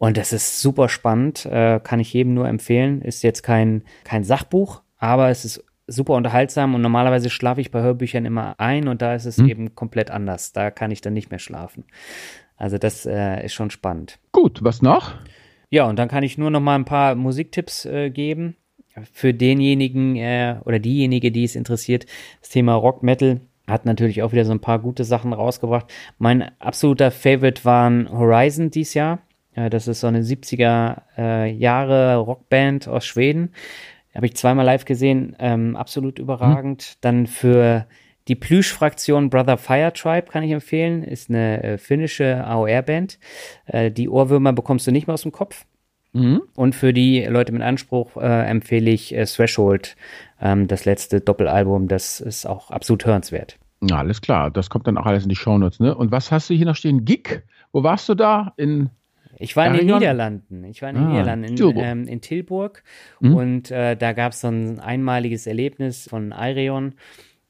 Und 0.04 0.18
das 0.18 0.34
ist 0.34 0.60
super 0.60 0.90
spannend, 0.90 1.46
äh, 1.46 1.80
kann 1.82 1.98
ich 1.98 2.12
jedem 2.12 2.34
nur 2.34 2.46
empfehlen. 2.46 3.00
Ist 3.00 3.22
jetzt 3.22 3.42
kein, 3.42 3.84
kein 4.04 4.22
Sachbuch, 4.22 4.82
aber 4.98 5.30
es 5.30 5.46
ist 5.46 5.64
super 5.86 6.12
unterhaltsam 6.12 6.74
und 6.74 6.82
normalerweise 6.82 7.30
schlafe 7.30 7.62
ich 7.62 7.70
bei 7.70 7.80
Hörbüchern 7.80 8.26
immer 8.26 8.54
ein 8.60 8.86
und 8.86 9.00
da 9.00 9.14
ist 9.14 9.24
es 9.24 9.38
hm. 9.38 9.48
eben 9.48 9.74
komplett 9.74 10.10
anders. 10.10 10.52
Da 10.52 10.70
kann 10.70 10.90
ich 10.90 11.00
dann 11.00 11.14
nicht 11.14 11.30
mehr 11.30 11.38
schlafen. 11.38 11.84
Also 12.58 12.76
das 12.76 13.06
äh, 13.06 13.46
ist 13.46 13.54
schon 13.54 13.70
spannend. 13.70 14.18
Gut, 14.30 14.62
was 14.62 14.82
noch? 14.82 15.14
Ja, 15.70 15.88
und 15.88 15.98
dann 15.98 16.08
kann 16.08 16.22
ich 16.22 16.36
nur 16.36 16.50
noch 16.50 16.60
mal 16.60 16.74
ein 16.74 16.84
paar 16.84 17.14
Musiktipps 17.14 17.86
äh, 17.86 18.10
geben 18.10 18.56
für 19.10 19.32
denjenigen 19.32 20.16
äh, 20.16 20.56
oder 20.66 20.80
diejenige, 20.80 21.32
die 21.32 21.44
es 21.44 21.56
interessiert. 21.56 22.04
Das 22.42 22.50
Thema 22.50 22.74
Rock 22.74 23.02
Metal 23.02 23.40
hat 23.66 23.86
natürlich 23.86 24.22
auch 24.22 24.32
wieder 24.32 24.44
so 24.44 24.52
ein 24.52 24.60
paar 24.60 24.80
gute 24.80 25.04
Sachen 25.04 25.32
rausgebracht. 25.32 25.90
Mein 26.18 26.50
absoluter 26.60 27.10
Favorite 27.10 27.64
waren 27.64 28.10
Horizon 28.10 28.70
dieses 28.70 28.92
Jahr. 28.92 29.20
Äh, 29.54 29.70
das 29.70 29.88
ist 29.88 30.00
so 30.00 30.06
eine 30.06 30.22
70er 30.22 31.02
äh, 31.16 31.52
Jahre 31.52 32.16
Rockband 32.16 32.88
aus 32.88 33.04
Schweden. 33.04 33.52
Habe 34.14 34.26
ich 34.26 34.36
zweimal 34.36 34.64
live 34.64 34.84
gesehen, 34.84 35.34
ähm, 35.38 35.74
absolut 35.76 36.18
überragend. 36.18 36.94
Mhm. 36.94 36.98
Dann 37.00 37.26
für 37.26 37.86
die 38.28 38.36
Plüsch-Fraktion 38.36 39.28
Brother 39.28 39.58
Fire 39.58 39.92
Tribe 39.92 40.30
kann 40.30 40.44
ich 40.44 40.52
empfehlen. 40.52 41.02
Ist 41.02 41.30
eine 41.30 41.62
äh, 41.62 41.78
finnische 41.78 42.44
AOR-Band. 42.46 43.18
Äh, 43.66 43.90
die 43.90 44.08
Ohrwürmer 44.08 44.52
bekommst 44.52 44.86
du 44.86 44.92
nicht 44.92 45.06
mehr 45.06 45.14
aus 45.14 45.22
dem 45.22 45.32
Kopf. 45.32 45.66
Mhm. 46.12 46.42
Und 46.54 46.76
für 46.76 46.92
die 46.92 47.24
Leute 47.24 47.52
mit 47.52 47.62
Anspruch 47.62 48.16
äh, 48.16 48.48
empfehle 48.48 48.90
ich 48.90 49.14
äh, 49.14 49.24
Threshold, 49.24 49.96
ähm, 50.40 50.68
das 50.68 50.84
letzte 50.84 51.20
Doppelalbum. 51.20 51.88
Das 51.88 52.20
ist 52.20 52.46
auch 52.46 52.70
absolut 52.70 53.04
hörenswert. 53.04 53.58
Ja, 53.82 53.98
alles 53.98 54.22
klar. 54.22 54.50
Das 54.50 54.70
kommt 54.70 54.86
dann 54.86 54.96
auch 54.96 55.06
alles 55.06 55.24
in 55.24 55.28
die 55.28 55.36
Shownotes. 55.36 55.80
Ne? 55.80 55.94
Und 55.94 56.12
was 56.12 56.30
hast 56.30 56.48
du 56.48 56.54
hier 56.54 56.66
noch 56.66 56.76
stehen? 56.76 57.04
Gig? 57.04 57.42
Wo 57.72 57.82
warst 57.82 58.08
du 58.08 58.14
da? 58.14 58.54
In 58.56 58.90
ich 59.38 59.56
war 59.56 59.66
in 59.66 59.74
den 59.74 59.86
Niederlanden. 59.86 60.64
Ich 60.64 60.82
war 60.82 60.90
in 60.90 60.96
den 60.96 61.04
ah, 61.04 61.10
Niederlanden, 61.10 61.48
in, 61.48 61.56
Tilburg, 61.56 61.84
ähm, 61.84 62.08
in 62.08 62.20
Tilburg 62.20 62.82
mhm. 63.20 63.34
und 63.34 63.70
äh, 63.70 63.96
da 63.96 64.12
gab 64.12 64.32
es 64.32 64.40
so 64.40 64.48
ein 64.48 64.80
einmaliges 64.80 65.46
Erlebnis 65.46 66.08
von 66.08 66.34
Ireon. 66.36 66.94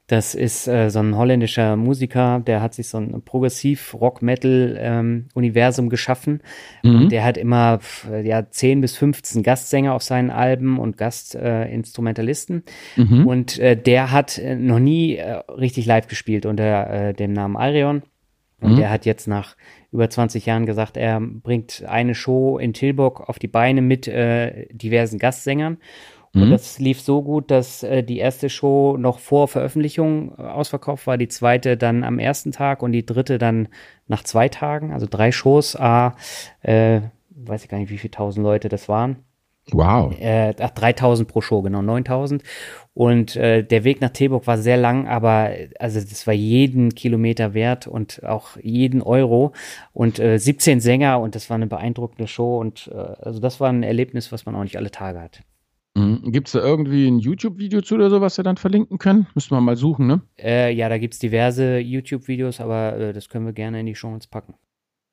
Das 0.06 0.34
ist 0.34 0.68
äh, 0.68 0.90
so 0.90 0.98
ein 0.98 1.16
holländischer 1.16 1.76
Musiker, 1.76 2.42
der 2.46 2.60
hat 2.60 2.74
sich 2.74 2.88
so 2.88 2.98
ein 2.98 3.22
Progressiv-Rock-Metal-Universum 3.22 5.86
ähm, 5.86 5.88
geschaffen. 5.88 6.42
Mhm. 6.82 6.96
Und 6.96 7.10
der 7.10 7.24
hat 7.24 7.38
immer 7.38 7.78
ja, 8.22 8.50
10 8.50 8.82
bis 8.82 8.98
15 8.98 9.42
Gastsänger 9.42 9.94
auf 9.94 10.02
seinen 10.02 10.28
Alben 10.28 10.78
und 10.78 10.98
Gastinstrumentalisten. 10.98 12.64
Äh, 12.98 13.00
mhm. 13.00 13.26
Und 13.26 13.58
äh, 13.58 13.78
der 13.78 14.10
hat 14.10 14.36
äh, 14.36 14.56
noch 14.56 14.78
nie 14.78 15.16
äh, 15.16 15.40
richtig 15.48 15.86
live 15.86 16.06
gespielt 16.06 16.44
unter 16.44 16.90
äh, 16.90 17.14
dem 17.14 17.32
Namen 17.32 17.56
Ireon. 17.58 18.02
Und 18.60 18.72
mhm. 18.72 18.76
der 18.76 18.90
hat 18.90 19.06
jetzt 19.06 19.26
nach 19.26 19.56
über 19.94 20.10
20 20.10 20.44
Jahren 20.44 20.66
gesagt, 20.66 20.96
er 20.96 21.20
bringt 21.20 21.84
eine 21.86 22.16
Show 22.16 22.58
in 22.58 22.74
Tilburg 22.74 23.28
auf 23.28 23.38
die 23.38 23.48
Beine 23.48 23.80
mit 23.80 24.08
äh, 24.08 24.66
diversen 24.72 25.20
Gastsängern. 25.20 25.78
Und 26.34 26.48
mhm. 26.48 26.50
das 26.50 26.80
lief 26.80 27.00
so 27.00 27.22
gut, 27.22 27.52
dass 27.52 27.84
äh, 27.84 28.02
die 28.02 28.18
erste 28.18 28.50
Show 28.50 28.96
noch 28.98 29.20
vor 29.20 29.46
Veröffentlichung 29.46 30.34
äh, 30.36 30.42
ausverkauft 30.42 31.06
war, 31.06 31.16
die 31.16 31.28
zweite 31.28 31.76
dann 31.76 32.02
am 32.02 32.18
ersten 32.18 32.50
Tag 32.50 32.82
und 32.82 32.90
die 32.90 33.06
dritte 33.06 33.38
dann 33.38 33.68
nach 34.08 34.24
zwei 34.24 34.48
Tagen. 34.48 34.92
Also 34.92 35.06
drei 35.08 35.30
Shows, 35.30 35.76
ah, 35.76 36.16
äh, 36.62 37.02
weiß 37.30 37.62
ich 37.62 37.70
gar 37.70 37.78
nicht, 37.78 37.90
wie 37.90 37.98
viele 37.98 38.10
tausend 38.10 38.42
Leute 38.42 38.68
das 38.68 38.88
waren. 38.88 39.23
Wow. 39.72 40.14
Äh, 40.20 40.54
ach, 40.60 40.70
3000 40.70 41.28
pro 41.28 41.40
Show, 41.40 41.62
genau, 41.62 41.82
9000. 41.82 42.42
Und 42.92 43.34
äh, 43.34 43.64
der 43.64 43.82
Weg 43.82 44.00
nach 44.00 44.10
Tilburg 44.10 44.46
war 44.46 44.58
sehr 44.58 44.76
lang, 44.76 45.08
aber 45.08 45.50
also 45.80 45.98
das 46.00 46.26
war 46.26 46.34
jeden 46.34 46.94
Kilometer 46.94 47.52
wert 47.54 47.88
und 47.88 48.22
auch 48.24 48.56
jeden 48.62 49.02
Euro 49.02 49.52
und 49.92 50.20
äh, 50.20 50.38
17 50.38 50.80
Sänger 50.80 51.18
und 51.20 51.34
das 51.34 51.50
war 51.50 51.56
eine 51.56 51.66
beeindruckende 51.66 52.28
Show 52.28 52.60
und 52.60 52.88
äh, 52.94 52.96
also 52.96 53.40
das 53.40 53.58
war 53.58 53.70
ein 53.70 53.82
Erlebnis, 53.82 54.30
was 54.30 54.46
man 54.46 54.54
auch 54.54 54.62
nicht 54.62 54.76
alle 54.76 54.92
Tage 54.92 55.20
hat. 55.20 55.40
Mhm. 55.96 56.30
Gibt 56.30 56.48
es 56.48 56.52
da 56.52 56.60
irgendwie 56.60 57.08
ein 57.08 57.18
YouTube-Video 57.18 57.80
zu 57.80 57.96
oder 57.96 58.10
so, 58.10 58.20
was 58.20 58.36
wir 58.36 58.44
dann 58.44 58.56
verlinken 58.56 58.98
können? 58.98 59.26
Müssen 59.34 59.56
wir 59.56 59.60
mal 59.60 59.76
suchen, 59.76 60.06
ne? 60.06 60.22
Äh, 60.38 60.72
ja, 60.72 60.88
da 60.88 60.98
gibt 60.98 61.14
es 61.14 61.20
diverse 61.20 61.78
YouTube-Videos, 61.78 62.60
aber 62.60 62.96
äh, 62.96 63.12
das 63.12 63.28
können 63.28 63.46
wir 63.46 63.52
gerne 63.52 63.80
in 63.80 63.86
die 63.86 63.94
Show 63.94 64.08
uns 64.08 64.26
packen. 64.26 64.54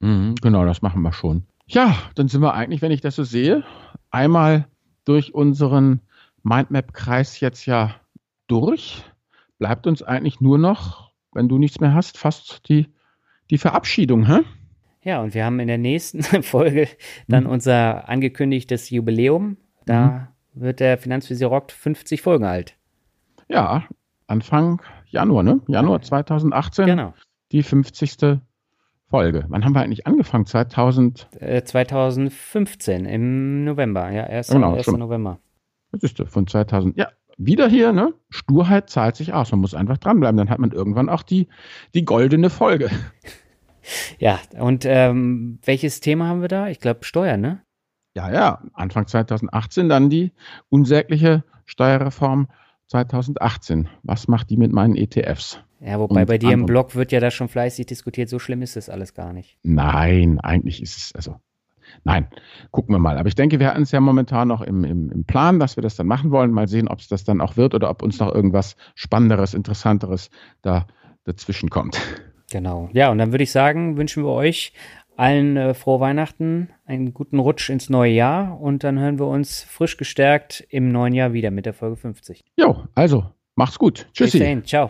Mhm, 0.01 0.35
genau, 0.41 0.65
das 0.65 0.81
machen 0.81 1.01
wir 1.01 1.13
schon. 1.13 1.45
Ja, 1.71 1.97
dann 2.15 2.27
sind 2.27 2.41
wir 2.41 2.53
eigentlich, 2.53 2.81
wenn 2.81 2.91
ich 2.91 2.99
das 2.99 3.15
so 3.15 3.23
sehe, 3.23 3.63
einmal 4.09 4.67
durch 5.05 5.33
unseren 5.33 6.01
Mindmap-Kreis 6.43 7.39
jetzt 7.39 7.65
ja 7.65 7.95
durch. 8.47 9.05
Bleibt 9.57 9.87
uns 9.87 10.03
eigentlich 10.03 10.41
nur 10.41 10.57
noch, 10.57 11.13
wenn 11.31 11.47
du 11.47 11.57
nichts 11.57 11.79
mehr 11.79 11.93
hast, 11.93 12.17
fast 12.17 12.67
die, 12.67 12.87
die 13.49 13.57
Verabschiedung, 13.57 14.27
hä? 14.27 14.41
Ja, 15.01 15.21
und 15.21 15.33
wir 15.33 15.45
haben 15.45 15.61
in 15.61 15.69
der 15.69 15.77
nächsten 15.77 16.21
Folge 16.43 16.89
dann 17.29 17.45
mhm. 17.45 17.51
unser 17.51 18.09
angekündigtes 18.09 18.89
Jubiläum. 18.89 19.55
Da 19.85 20.29
mhm. 20.53 20.61
wird 20.61 20.81
der 20.81 20.97
Finanzvisier 20.97 21.47
Rockt 21.47 21.71
50 21.71 22.21
Folgen 22.21 22.43
alt. 22.43 22.75
Ja, 23.47 23.85
Anfang 24.27 24.81
Januar, 25.07 25.43
ne? 25.43 25.61
Januar 25.67 26.01
2018. 26.01 26.85
Genau. 26.85 27.13
Die 27.53 27.63
50. 27.63 28.41
Folge. 29.11 29.45
Wann 29.49 29.63
haben 29.63 29.73
wir 29.73 29.81
eigentlich 29.81 30.07
angefangen? 30.07 30.45
2000? 30.45 31.27
Äh, 31.39 31.63
2015 31.63 33.05
im 33.05 33.65
November, 33.65 34.09
ja, 34.09 34.23
1. 34.23 34.47
Genau, 34.47 34.73
1. 34.73 34.87
November. 34.87 35.39
Das 35.91 36.03
ist 36.03 36.23
von 36.27 36.47
2000. 36.47 36.97
Ja, 36.97 37.09
wieder 37.37 37.67
hier, 37.67 37.91
ne? 37.91 38.13
Sturheit 38.29 38.89
zahlt 38.89 39.17
sich 39.17 39.33
aus. 39.33 39.51
Man 39.51 39.59
muss 39.59 39.75
einfach 39.75 39.97
dranbleiben. 39.97 40.37
Dann 40.37 40.49
hat 40.49 40.59
man 40.59 40.71
irgendwann 40.71 41.09
auch 41.09 41.23
die, 41.23 41.47
die 41.93 42.05
goldene 42.05 42.49
Folge. 42.49 42.89
Ja, 44.19 44.39
und 44.59 44.85
ähm, 44.85 45.57
welches 45.65 46.01
Thema 46.01 46.27
haben 46.27 46.41
wir 46.41 46.47
da? 46.47 46.67
Ich 46.67 46.79
glaube 46.79 47.03
Steuern, 47.03 47.41
ne? 47.41 47.63
Ja, 48.15 48.31
ja. 48.31 48.61
Anfang 48.73 49.07
2018 49.07 49.89
dann 49.89 50.11
die 50.11 50.33
unsägliche 50.69 51.43
Steuerreform 51.65 52.47
2018. 52.91 53.87
Was 54.03 54.27
macht 54.27 54.49
die 54.49 54.57
mit 54.57 54.73
meinen 54.73 54.97
ETFs? 54.97 55.59
Ja, 55.79 55.97
wobei 55.99 56.25
bei 56.25 56.37
dir 56.37 56.51
im 56.51 56.65
Blog 56.65 56.93
wird 56.93 57.13
ja 57.13 57.21
da 57.21 57.31
schon 57.31 57.47
fleißig 57.47 57.85
diskutiert. 57.85 58.27
So 58.27 58.37
schlimm 58.37 58.61
ist 58.61 58.75
das 58.75 58.89
alles 58.89 59.13
gar 59.13 59.31
nicht. 59.31 59.57
Nein, 59.63 60.39
eigentlich 60.41 60.81
ist 60.81 60.97
es, 60.97 61.15
also 61.15 61.37
Nein, 62.05 62.27
gucken 62.71 62.95
wir 62.95 62.99
mal. 62.99 63.17
Aber 63.17 63.27
ich 63.27 63.35
denke, 63.35 63.59
wir 63.59 63.67
hatten 63.67 63.81
es 63.81 63.91
ja 63.91 63.99
momentan 63.99 64.47
noch 64.47 64.61
im, 64.61 64.85
im, 64.85 65.09
im 65.09 65.25
Plan, 65.25 65.59
dass 65.59 65.75
wir 65.75 65.81
das 65.81 65.95
dann 65.95 66.07
machen 66.07 66.31
wollen. 66.31 66.51
Mal 66.51 66.67
sehen, 66.69 66.87
ob 66.87 66.99
es 66.99 67.09
das 67.09 67.25
dann 67.25 67.41
auch 67.41 67.57
wird 67.57 67.73
oder 67.73 67.89
ob 67.89 68.01
uns 68.01 68.19
noch 68.19 68.33
irgendwas 68.33 68.77
Spannenderes, 68.95 69.53
Interessanteres 69.53 70.29
da 70.61 70.87
dazwischen 71.25 71.69
kommt. 71.69 71.99
Genau. 72.51 72.89
Ja, 72.93 73.09
und 73.09 73.17
dann 73.17 73.31
würde 73.31 73.43
ich 73.43 73.51
sagen, 73.51 73.97
wünschen 73.97 74.23
wir 74.23 74.31
euch 74.31 74.73
allen 75.15 75.57
äh, 75.57 75.73
frohe 75.73 75.99
Weihnachten, 75.99 76.69
einen 76.85 77.13
guten 77.13 77.39
Rutsch 77.39 77.69
ins 77.69 77.89
neue 77.89 78.11
Jahr 78.11 78.59
und 78.59 78.83
dann 78.83 78.99
hören 78.99 79.19
wir 79.19 79.27
uns 79.27 79.63
frisch 79.63 79.97
gestärkt 79.97 80.65
im 80.69 80.91
neuen 80.91 81.13
Jahr 81.13 81.33
wieder 81.33 81.51
mit 81.51 81.65
der 81.65 81.73
Folge 81.73 81.97
50. 81.97 82.43
Jo, 82.57 82.85
also 82.95 83.25
macht's 83.55 83.79
gut. 83.79 84.07
Tschüssi. 84.13 84.37
Bis 84.37 84.39
dahin. 84.39 84.65
Ciao. 84.65 84.89